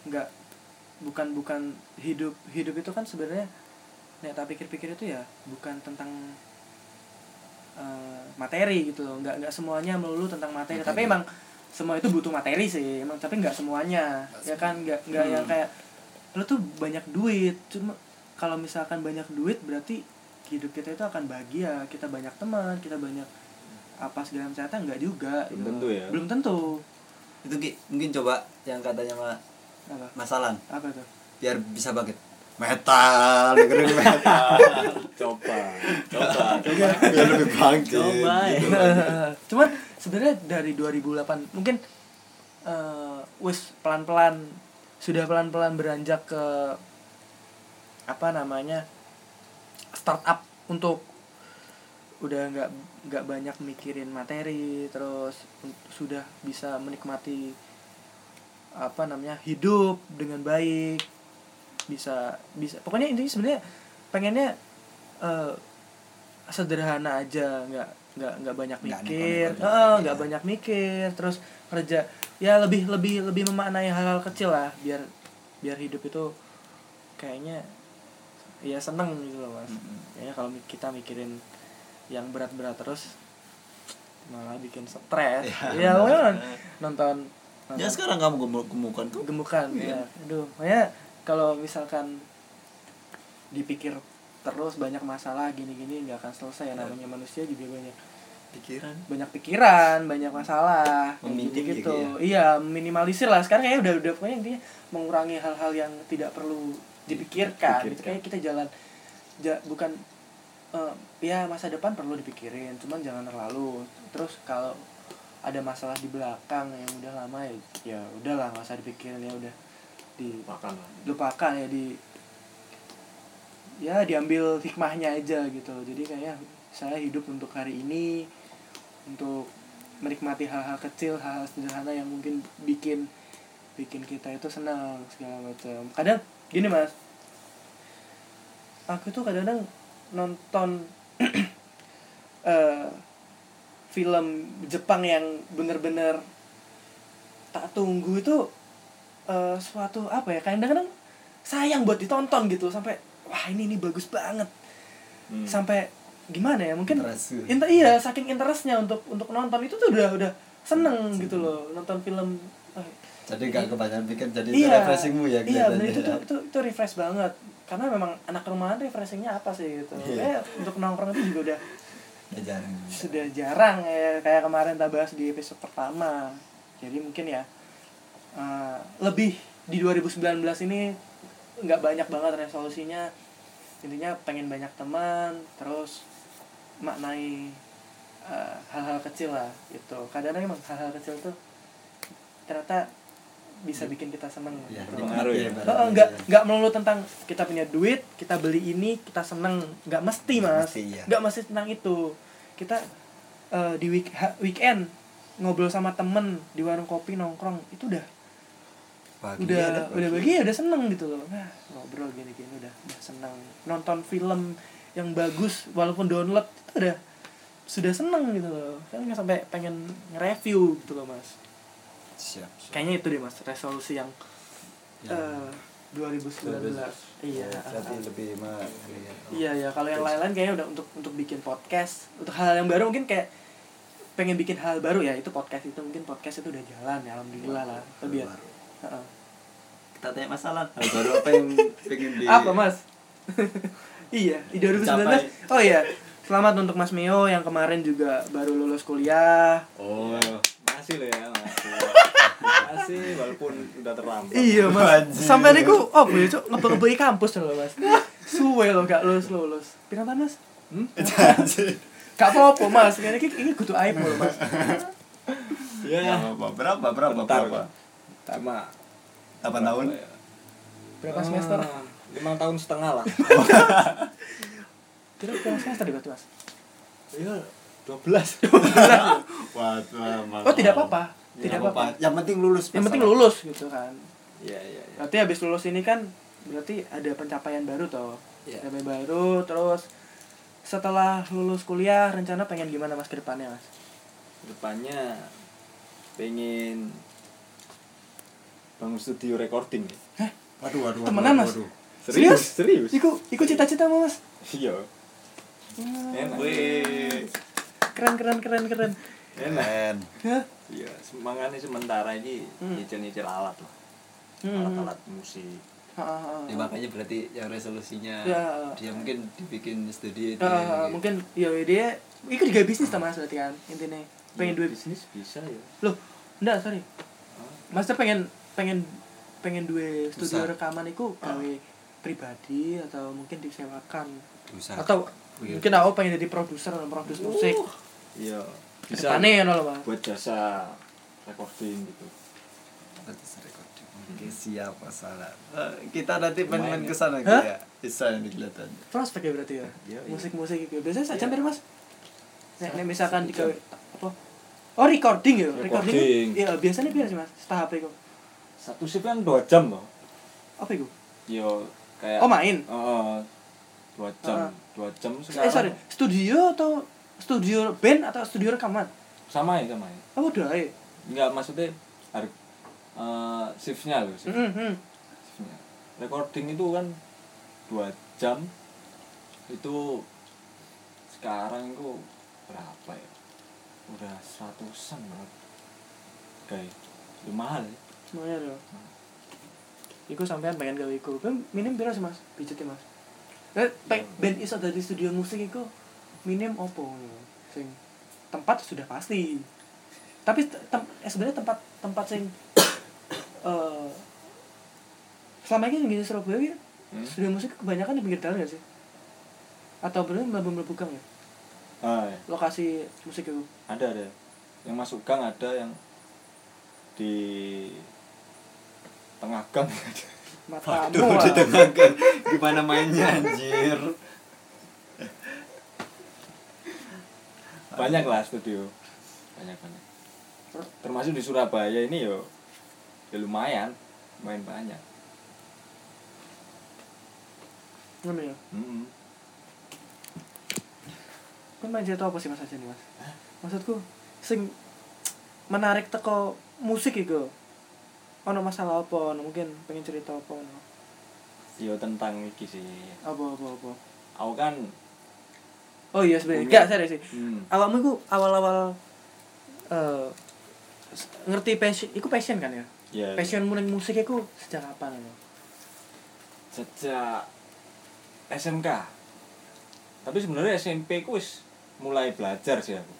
[0.08, 0.28] nggak
[1.04, 1.62] bukan bukan
[2.00, 3.48] hidup hidup itu kan sebenarnya
[4.24, 6.12] nek tak pikir-pikir itu ya bukan tentang
[7.76, 9.18] eh, materi gitu loh.
[9.18, 10.90] Nggak nggak semuanya melulu tentang materi, Materi.
[10.90, 11.24] tapi emang
[11.70, 13.02] semua itu butuh materi sih.
[13.02, 14.78] Emang tapi nggak semuanya ya kan?
[14.80, 15.52] Nggak nggak yang Hmm.
[15.52, 15.70] kayak
[16.34, 17.58] lu tuh banyak duit.
[17.68, 17.94] Cuma
[18.34, 20.02] kalau misalkan banyak duit berarti
[20.48, 21.86] hidup kita itu akan bahagia.
[21.88, 23.26] Kita banyak teman kita banyak
[23.96, 24.66] apa segala macam.
[24.66, 25.68] Nggak juga Belum gitu.
[25.68, 26.06] tentu ya.
[26.10, 26.60] belum tentu.
[27.44, 28.34] Itu Ki, mungkin coba
[28.64, 29.32] yang katanya ma
[29.86, 30.08] apa?
[30.14, 31.04] Masalan apa tuh?
[31.38, 32.16] Biar bisa bangkit
[32.62, 34.48] metal dengerin metal
[35.20, 35.60] coba
[36.10, 38.60] coba biar lebih bangkit Coba, ya.
[38.62, 38.78] gitu.
[39.54, 41.76] cuman sebenarnya dari 2008 mungkin
[42.64, 44.48] eh wis pelan-pelan
[45.04, 46.44] sudah pelan-pelan beranjak ke
[48.08, 48.88] apa namanya
[49.92, 51.04] startup untuk
[52.24, 52.70] udah nggak
[53.12, 55.44] nggak banyak mikirin materi terus
[55.92, 57.52] sudah bisa menikmati
[58.74, 61.04] apa namanya hidup dengan baik
[61.88, 62.80] bisa bisa.
[62.82, 63.60] Pokoknya intinya sebenarnya
[64.14, 64.48] pengennya
[65.22, 65.54] eh,
[66.50, 67.66] sederhana aja.
[67.68, 69.50] Nggak nggak nggak banyak mikir.
[69.58, 70.22] nggak iya.
[70.22, 71.06] banyak mikir.
[71.18, 71.42] Terus
[71.74, 72.06] kerja
[72.38, 74.70] ya lebih lebih lebih memaknai hal-hal kecil lah.
[74.86, 75.02] Biar
[75.64, 76.24] biar hidup itu
[77.16, 77.64] kayaknya
[78.64, 79.72] ya seneng gitu loh mas.
[79.72, 79.98] Mm-mm.
[80.16, 81.40] kayaknya kalau kita mikirin
[82.12, 83.16] yang berat-berat terus
[84.32, 85.52] malah bikin stres.
[85.76, 86.20] Ya pokoknya
[86.80, 87.28] nonton,
[87.68, 87.80] nonton.
[87.80, 89.24] Ya sekarang kamu gemuk gemukan tuh.
[89.28, 90.04] Gemukan Iya.
[90.04, 90.24] ya.
[90.28, 90.84] Aduh makanya
[91.24, 92.20] kalau misalkan
[93.54, 93.96] dipikir
[94.44, 96.72] terus banyak masalah gini-gini nggak akan selesai.
[96.72, 97.96] Ya namanya manusia juga banyak
[98.54, 98.96] pikiran.
[99.10, 103.42] banyak pikiran banyak masalah Meminting gitu, gitu iya minimalisir lah.
[103.42, 104.60] Sekarang kayaknya udah udah pokoknya intinya
[104.94, 106.78] mengurangi hal-hal yang tidak perlu
[107.10, 107.82] dipikirkan.
[107.82, 107.98] Gitu.
[107.98, 108.06] Dipikirkan.
[108.06, 108.68] kayak kita jalan
[109.42, 109.92] ja, bukan
[110.78, 110.94] eh,
[111.26, 113.82] ya masa depan perlu dipikirin cuman jangan terlalu.
[114.14, 114.78] Terus kalau
[115.44, 119.54] ada masalah di belakang yang udah lama ya ya udahlah usah dipikirin ya udah
[121.04, 121.98] dilupakan ya di
[123.82, 126.34] ya diambil hikmahnya aja gitu jadi kayaknya
[126.74, 128.30] saya hidup untuk hari ini
[129.10, 129.50] untuk
[130.04, 133.08] menikmati hal-hal kecil hal-hal sederhana yang mungkin bikin
[133.74, 135.82] bikin kita itu senang segala macam.
[135.98, 136.20] Kadang
[136.54, 136.94] gini mas.
[138.86, 139.66] Aku tuh kadang-kadang
[140.14, 140.86] nonton
[142.54, 142.88] eh,
[143.90, 144.26] film
[144.68, 145.24] Jepang yang
[145.56, 146.20] bener-bener
[147.54, 148.50] tak tunggu itu
[149.26, 150.88] eh, suatu apa ya kadang-kadang
[151.42, 154.48] sayang buat ditonton gitu sampai wah ini ini bagus banget
[155.24, 155.48] Hmm.
[155.48, 155.88] sampai
[156.28, 157.32] gimana ya mungkin Interest.
[157.48, 160.32] inter iya saking interestnya untuk untuk nonton itu tuh udah udah
[160.62, 162.36] seneng gitu loh nonton film
[162.76, 162.88] eh,
[163.24, 166.12] jadi gak kebanyakan pikir jadi itu iya refreshingmu ya iya bener, itu, ya.
[166.12, 167.32] tuh, itu itu refresh banget
[167.64, 170.20] karena memang anak rumahan refreshingnya apa sih gitu Iya.
[170.20, 171.60] Kayak untuk nongkrong itu juga udah
[172.34, 176.36] Ya, jarang sudah jarang ya kayak kemarin kita bahas di episode pertama
[176.78, 177.42] jadi mungkin ya
[178.34, 180.20] eh, lebih di 2019
[180.66, 180.92] ini
[181.60, 183.08] nggak banyak banget resolusinya
[183.80, 186.04] intinya pengen banyak teman terus
[186.80, 187.52] maknai
[188.24, 191.36] eh, hal-hal kecil lah itu kadang-kadang emang hal-hal kecil tuh
[192.44, 192.90] ternyata
[193.64, 195.00] bisa bikin kita seneng ya gitu.
[195.00, 195.08] Ya.
[195.08, 195.88] nikmati Oh, barang-barang.
[195.96, 200.52] nggak nggak melulu tentang kita punya duit kita beli ini kita seneng nggak mesti Nggak
[200.52, 201.04] mas mesti, iya.
[201.08, 201.98] nggak mesti tentang itu
[202.54, 202.78] kita
[203.50, 204.92] eh, di week ha- weekend
[205.40, 208.04] ngobrol sama temen di warung kopi nongkrong itu udah
[209.24, 209.86] Bahagia udah dah.
[209.90, 211.24] udah bahagia udah seneng gitu loh.
[211.32, 213.32] Nah, ngobrol gini gini udah udah seneng.
[213.64, 214.42] Nonton film
[214.94, 216.96] yang bagus walaupun download itu udah
[217.64, 218.76] sudah seneng gitu loh.
[218.92, 221.40] Kan nggak sampai pengen nge-review gitu loh mas.
[222.14, 222.72] Siap, siap.
[222.72, 224.12] kayaknya itu deh mas resolusi yang
[225.04, 225.12] Ya.
[225.12, 225.52] eh,
[225.94, 226.80] 2019
[227.22, 228.56] iya berarti lebih mah
[229.30, 229.52] iya.
[229.52, 232.08] Ya kalau yang lain-lain kayaknya udah untuk untuk bikin podcast.
[232.16, 233.28] Untuk hal yang baru mungkin kayak
[234.14, 235.76] pengen bikin hal baru ya itu podcast itu.
[235.76, 237.82] Mungkin podcast itu udah jalan ya alhamdulillah lah.
[238.00, 238.32] Lebih ya
[239.98, 240.68] Kita tanya masalah.
[240.76, 241.48] Hal baru apa yang
[241.88, 242.76] pengen di apa mas?
[244.14, 245.26] Iya di 2019 Capai.
[245.50, 245.82] oh iya
[246.22, 249.66] selamat untuk Mas Mio yang kemarin juga baru lulus kuliah.
[249.82, 250.14] Oh.
[250.70, 251.74] Masih lo ya masih
[252.46, 254.38] masih walaupun udah terlambat.
[254.38, 255.10] Iya mas.
[255.18, 257.74] Sampai niku oh boleh cok ngebel kampus loh mas.
[258.30, 259.74] Suwe loh gak lulus lulus.
[259.90, 260.38] Pirang mas?
[260.70, 260.86] Hmm?
[262.14, 263.02] gak apa-apa mas.
[263.02, 264.38] Ini ini ini kudu aib loh mas.
[265.90, 267.66] Ya ya apa berapa berapa berapa
[268.24, 268.70] cuma
[269.44, 269.86] 8 tahun?
[269.92, 270.10] Berapa ya?
[271.04, 271.60] berapa semester?
[271.60, 271.84] Ah,
[272.16, 273.06] lima tahun setengah lah.
[275.20, 276.24] Kira berapa semester di mas
[277.14, 277.36] iya
[277.84, 278.40] dua belas.
[279.58, 281.14] Waduh, oh tidak apa-apa.
[281.38, 282.00] Tidak apa-apa.
[282.00, 283.92] yang penting lulus yang penting lulus gitu kan.
[284.42, 284.98] Iya iya iya.
[285.04, 286.08] Berarti habis lulus ini kan
[286.48, 288.18] berarti ada pencapaian baru toh.
[288.48, 288.64] Iya.
[288.64, 289.92] pencapaian baru terus
[290.64, 293.66] setelah lulus kuliah rencana pengen gimana mas ke depannya mas?
[294.48, 295.20] Depannya
[296.16, 296.90] pengen
[298.84, 300.28] bangun studio recording ya.
[300.60, 301.08] Waduh, waduh, waduh.
[301.08, 301.50] Temenan, Mas?
[301.50, 301.70] waduh.
[302.04, 302.44] Serius?
[302.54, 304.20] serius Iku iku cita-cita Mas.
[304.52, 304.76] iya
[305.74, 306.38] Hmm, enak.
[307.96, 308.92] Keren keren keren keren.
[309.34, 309.98] enak.
[310.22, 310.44] Hah?
[310.70, 312.76] iya semangatnya sementara ini Hmm.
[312.76, 313.72] nyicil-nyicil alat lah
[314.42, 314.60] Hmm.
[314.62, 315.58] alat-alat musik
[315.94, 316.36] Ha, ha, ha.
[316.46, 318.74] Ya, makanya berarti yang resolusinya Ya.
[318.74, 320.42] dia mungkin dibikin studio itu.
[320.90, 321.94] Mungkin ya dia
[322.26, 324.02] iku juga bisnis ta Mas berarti kan intinya
[324.34, 325.94] pengen duit bisnis bisa ya loh
[326.40, 327.50] enggak sorry Hah?
[327.72, 328.86] Mas tuh pengen pengen
[329.40, 330.50] pengen duwe studio Besar.
[330.50, 331.52] rekaman iku gawe
[332.00, 334.08] pribadi atau mungkin disewakan
[334.52, 334.78] Usaha.
[334.78, 335.58] atau Iya.
[335.58, 337.56] mungkin aku pengen jadi produser produs musik
[338.16, 338.38] iya
[338.84, 340.70] bisa ke depannya ya loh Mas buat jasa
[341.24, 342.06] recording gitu
[343.04, 343.88] Batas recording.
[344.06, 345.28] Oke, siap masalah.
[345.54, 346.88] Eh, kita nanti Lumayan main-main ya.
[346.88, 347.44] ke sana Hah?
[347.46, 347.58] ya.
[347.78, 348.80] Bisa ini kelihatannya.
[348.90, 350.00] prospek ya berarti ya Iya, iya.
[350.08, 351.40] musik-musik itu biasanya saja Iya.
[351.42, 351.60] Mas
[352.58, 353.52] nek nek Sa- misalkan digawe
[353.94, 354.08] apa
[354.74, 356.28] oh recording ya recording, Recording.
[356.34, 357.90] ya biasanya biasa sih Mas setahap itu
[358.64, 359.84] satu shift kan dua jam loh.
[360.56, 360.88] Apa itu?
[361.28, 361.68] Yo
[362.00, 362.64] kayak oh main?
[362.72, 363.20] Oh,
[364.00, 364.48] dua jam.
[364.48, 364.52] Ah.
[364.72, 365.52] dua jam eh sekarang.
[365.52, 366.80] sorry studio atau
[367.20, 368.88] studio band atau studio rekaman?
[369.28, 370.00] Sama ya sama ya.
[370.16, 370.64] Apa udah ya
[371.12, 371.68] nggak maksudnya
[372.16, 372.32] harus
[372.96, 374.74] eh, shiftnya loh shift, Hmm, hmm.
[375.28, 375.58] shiftnya.
[376.00, 376.86] Recording itu kan
[377.68, 378.40] dua jam.
[379.52, 380.00] Itu
[381.12, 382.00] sekarang itu
[382.48, 383.10] berapa ya?
[383.92, 385.32] Udah seratusan banget.
[386.48, 386.72] Kayak
[387.36, 387.83] mahal ya
[388.14, 388.60] semuanya loh
[390.06, 391.16] Iku sampean pengen gawe iku.
[391.18, 392.20] Kan minim piro sih Mas?
[392.36, 392.82] Budgetnya Mas.
[393.56, 395.64] Eh, pe- band iso dari studio musik iku
[396.24, 396.92] minim opo.
[397.50, 397.72] Sing
[398.28, 399.40] tempat sudah pasti.
[400.22, 402.28] Tapi te- tem- eh, sebenarnya tempat tempat sing
[403.48, 403.88] eh
[405.42, 406.56] selama ini di Surabaya ya,
[406.92, 407.08] Hmm?
[407.08, 408.62] studio musik kebanyakan di pinggir jalan ya sih?
[409.80, 411.02] Atau bener mlebu-mlebu gang ya?
[411.82, 412.18] ah, ya.
[412.28, 413.42] Lokasi musik itu.
[413.66, 414.06] ada ada
[414.64, 415.72] yang masuk gang ada yang
[416.94, 417.16] di
[419.24, 419.70] tengah gang
[420.44, 421.00] Matamu.
[421.00, 421.96] Waduh, di tengah gang.
[422.28, 423.80] Gimana mainnya anjir?
[427.74, 428.70] banyak lah studio
[429.34, 429.84] banyak banyak
[430.86, 432.22] termasuk di Surabaya ini yo
[433.10, 433.74] ya lumayan
[434.22, 434.78] main banyak
[438.04, 438.36] Ngono ya.
[438.52, 438.84] Mm-mm.
[441.64, 442.82] Kan main cerita apa sih Mas aja nih Mas?
[443.40, 443.80] Maksudku
[444.20, 444.52] sing
[445.48, 447.32] menarik teko musik iku.
[448.24, 449.12] Ono masalah apa?
[449.12, 450.60] Ono mungkin pengen cerita apa ono.
[451.56, 452.66] yo tentang iki sih
[453.02, 453.72] Apa apa apa.
[454.16, 454.54] aku kan
[455.92, 456.50] Oh iya sebenarnya.
[456.50, 457.02] Enggak serius sih.
[457.14, 458.74] hmm, Awakmu iku awal-awal
[460.90, 462.66] s- ngerti passion, iku passion kan ya?
[462.92, 465.14] ya Passionmu ning musik iku sejak kapan ono?
[466.50, 467.26] sejak
[468.30, 468.68] SMK
[470.04, 471.42] tapi sebenarnya SMP ku wis
[471.78, 472.94] mulai belajar sih aku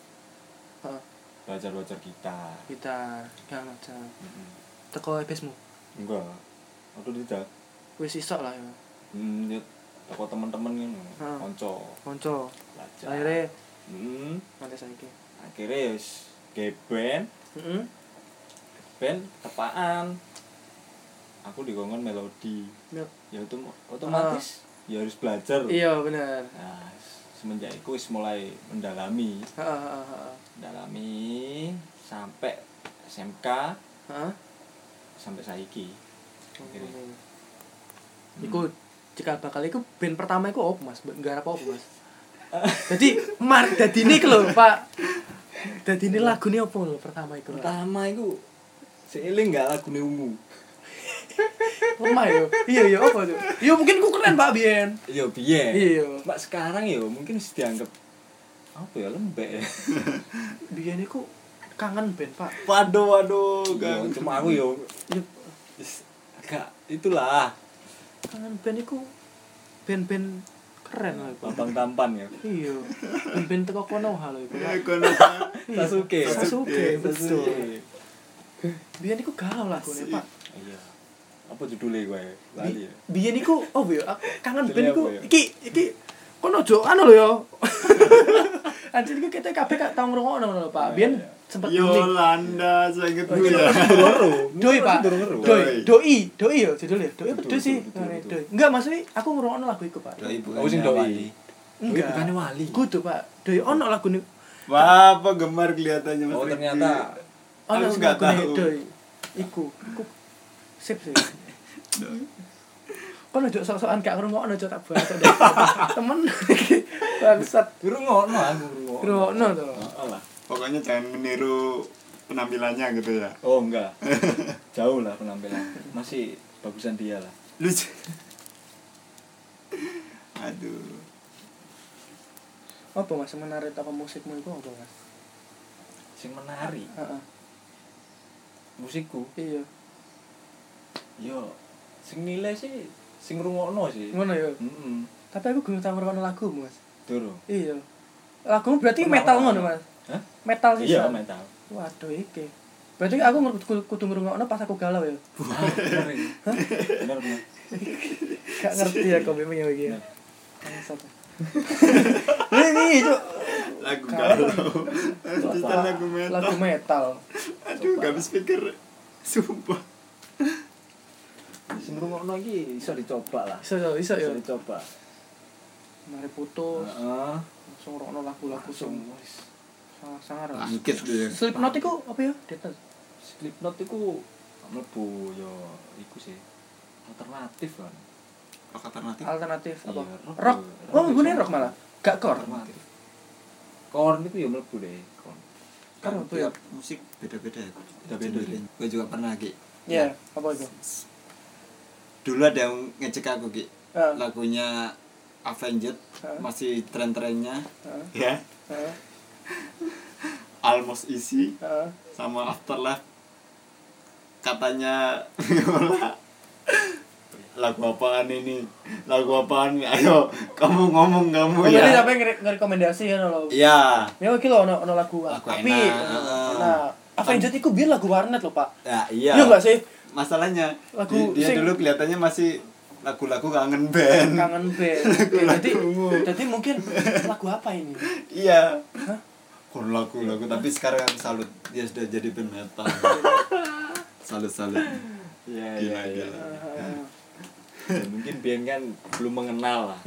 [0.84, 1.02] Heeh.
[1.46, 4.02] belajar belajar gitar Gitar, gak macam.
[4.02, 4.50] Mm-mm.
[4.94, 5.50] Teko ebesmu.
[5.96, 6.22] enggak
[6.94, 7.46] aku tidak
[7.96, 8.62] Wis iso lah ya.
[9.12, 9.60] hmm, ya,
[10.10, 11.38] temen-temen ini Ah.
[11.38, 12.50] konco Konco.
[12.72, 13.50] belajar Akhirnya
[13.88, 15.10] hmm, nanti saiki.
[15.40, 17.82] akhirnya wis ge band Heeh.
[18.96, 20.06] band tepaan
[21.44, 25.70] aku dikongkon melodi Mel- ya itu otomatis ya harus belajar Ah.
[25.70, 26.42] Iya bener.
[26.54, 26.86] nah
[27.36, 30.34] semenjak itu wis mulai mendalami Heeh heeh heeh.
[30.56, 31.14] mendalami
[32.00, 32.58] sampai
[33.06, 33.46] SMK
[34.06, 34.32] Heeh.
[35.24, 35.88] Sampai saiki
[36.54, 36.86] Akhirnya.
[36.86, 37.16] Hmm.
[38.36, 38.46] Hmm.
[38.46, 38.60] Iku
[39.14, 41.00] jika bakal iku band pertama iku apa Mas?
[41.04, 41.84] Enggak apa apa Mas.
[42.92, 44.76] Jadi mar dadine iku lho, Pak.
[45.82, 47.56] Dadine lagune apa lho pertama iku?
[47.56, 48.36] pertama itu
[49.08, 50.34] seiling nggak lagu ungu
[52.02, 52.46] Lemah yo.
[52.66, 53.38] Iya iya apa tuh?
[53.58, 54.90] Yo mungkin ku keren Pak Bien.
[55.08, 56.06] iya biyen Iya.
[56.22, 57.90] mbak sekarang ya mungkin dianggap
[58.74, 59.64] apa ya lembek ya
[60.70, 61.26] Bien iku
[61.74, 62.52] kangen band Pak.
[62.64, 63.66] Waduh, waduh.
[63.66, 64.12] Iya, Gang.
[64.12, 64.78] cuma aku yo
[65.76, 66.06] is-
[66.38, 67.50] agak itulah
[68.24, 68.98] kangen band iku
[69.84, 70.28] band-band
[70.84, 71.44] keren lah iku.
[71.50, 72.76] lambang tampan ya Iya.
[73.34, 74.54] Band-band teko Konoha lho iku.
[74.56, 75.08] Ya, kono.
[75.74, 77.44] Sasuke Sasuke, betul.
[78.98, 80.24] Biyen iku galau lagune Pak.
[80.56, 80.80] iya
[81.44, 82.22] apa judulnya gue
[82.56, 85.22] lali ya Biyen iku oh ya aku kangen band iku ya?
[85.22, 85.86] iki iki
[86.44, 87.30] kono ojo anu lho ya.
[88.96, 90.94] Anjir iki kita kabeh gak tau ngrungokno lho Pak.
[90.94, 91.52] Biyen Iya, iya.
[91.54, 91.70] sempet.
[91.70, 93.62] Yolanda, saya inget Oh, gue iya.
[93.62, 93.72] ya.
[94.60, 94.98] Doi Pak.
[95.40, 97.10] Doi, doi, doi ya judulnya.
[97.14, 97.78] Doi Betul, doi sih?
[98.26, 98.42] Doi.
[98.50, 100.18] Enggak maksudnya aku ngrungokno lagu iku Pak.
[100.18, 101.30] Doi Oh, sing doi.
[101.80, 102.12] Enggak.
[102.12, 102.66] bukannya wali.
[102.70, 103.22] Kudu Pak.
[103.46, 104.20] Doi ono lagune
[104.66, 106.90] Wah, apa gemar kelihatannya Mas Oh, ternyata
[107.66, 108.54] ono Aku sing nggak lagune tahu.
[108.58, 108.78] Doi.
[109.36, 110.04] Iku, iku
[110.78, 111.14] sip sih.
[113.34, 115.14] Kono ojo sok-sokan gak ngrungokno ojo tak baca
[115.98, 116.22] temen.
[117.26, 117.66] Bangsat.
[117.82, 119.02] Durung ngono aku ngrungokno.
[119.02, 119.66] ngrungokno to.
[119.74, 120.22] Heeh lah.
[120.46, 121.82] pokoknya jangan meniru
[122.30, 123.34] penampilannya gitu ya.
[123.42, 123.90] Oh enggak.
[124.78, 125.66] Jauh lah penampilan.
[125.98, 127.34] Masih bagusan dia lah.
[127.58, 127.90] Lucu.
[130.38, 131.02] Aduh.
[132.94, 134.94] Apa mas menarik apa musikmu itu apa mas?
[136.14, 136.86] Sing menari?
[136.86, 137.22] Heeh.
[138.78, 139.26] musikku?
[139.34, 139.66] Iya.
[141.18, 141.50] Yo
[142.06, 142.86] sing nilai sih
[143.24, 144.12] sing rungokno sih.
[144.12, 144.52] Ngono ya?
[144.60, 145.08] Mm-mm.
[145.32, 146.76] tapi aku belum tahu ngerokok lagu mas.
[147.08, 147.34] Durung.
[147.48, 147.74] iya.
[148.44, 149.82] Lagu berarti Pernah metal ngono mas?
[150.12, 150.22] Hah?
[150.44, 151.40] metal sih Iya, metal.
[151.72, 152.46] waduh iki.
[153.00, 153.38] Berarti aku
[153.88, 155.16] kudu ngerungokno pas aku galau ya?
[155.40, 155.64] Ah,
[156.04, 157.18] bener.
[157.18, 157.40] Bener.
[158.62, 159.98] Gak ngerti ya kok memang ya iki ya.
[160.62, 161.00] Bangsat.
[162.54, 163.14] ini itu
[163.82, 164.48] lagu galau.
[165.82, 166.30] lagu metal.
[166.30, 167.04] Lagu metal.
[167.66, 168.62] Aduh gak habis pikir.
[169.24, 169.80] Sumpah
[171.76, 173.60] Sing rungokno iki iso dicoba lah.
[173.60, 174.78] iso yo iso yo Iso dicoba.
[176.06, 177.36] mari putus Heeh.
[177.40, 179.34] langsung ngerokno lagu-lagu Langsung sing wis.
[179.98, 182.34] sangat sangat bangkit dia Slipknot iku apa ya?
[182.46, 182.74] Detal.
[183.18, 184.20] Slipknot iku
[184.70, 185.52] mlebu yo
[185.98, 186.36] iku sih.
[187.06, 187.94] Alternatif kan.
[188.74, 190.02] rock alternatif Alternatif Iya, apa?
[190.02, 190.38] rock.
[190.38, 190.60] Rock.
[190.90, 190.98] Rock.
[190.98, 191.72] Oh, mbune rock malah.
[192.02, 192.36] Gak core.
[192.38, 192.78] Alternatif.
[193.88, 195.38] Korn itu ya mlebu deh, korn.
[196.02, 196.50] kan Kan ya?
[196.50, 197.72] tiap musik beda-beda ya
[198.10, 198.58] Beda-beda.
[198.58, 199.54] gue juga pernah Ki
[199.86, 200.66] Iya, apa itu?
[202.24, 204.90] Dulu ada yang ngecek aku Ki Eh, lagunya
[205.44, 206.34] Avenged Hah?
[206.40, 208.34] masih tren-trennya eh, ya
[208.68, 208.92] eh,
[210.60, 211.88] Almost Easy eh.
[212.10, 213.06] sama Afterlife
[214.42, 215.22] katanya
[217.54, 218.66] lagu apaan ini
[219.06, 223.46] lagu apaan ini ayo kamu ngomong kamu Oh, ya apa yang ngere- ngerekomendasi ya lo?
[223.46, 225.70] iya Ya iki lho ono ono lagu Lagu api.
[225.70, 226.02] enak.
[226.58, 228.74] Nah, Avenged iku biar lagu warnet lho, Pak.
[228.82, 229.78] ya iya Iya enggak sih?
[230.14, 232.62] Masalahnya Lagu di- dia sing- dulu kelihatannya masih
[233.02, 235.04] lagu-lagu kangen band Kangen band.
[235.52, 235.70] Jadi
[236.24, 236.76] jadi mungkin
[237.24, 237.92] lagu apa ini?
[238.30, 239.20] iya Hah?
[239.70, 242.86] Kok lagu-lagu tapi sekarang salut dia sudah jadi band metal
[244.24, 244.80] salut salut
[245.44, 246.88] Iya, Gila, iya, iya.
[248.14, 250.00] mungkin Bian kan belum mengenal lah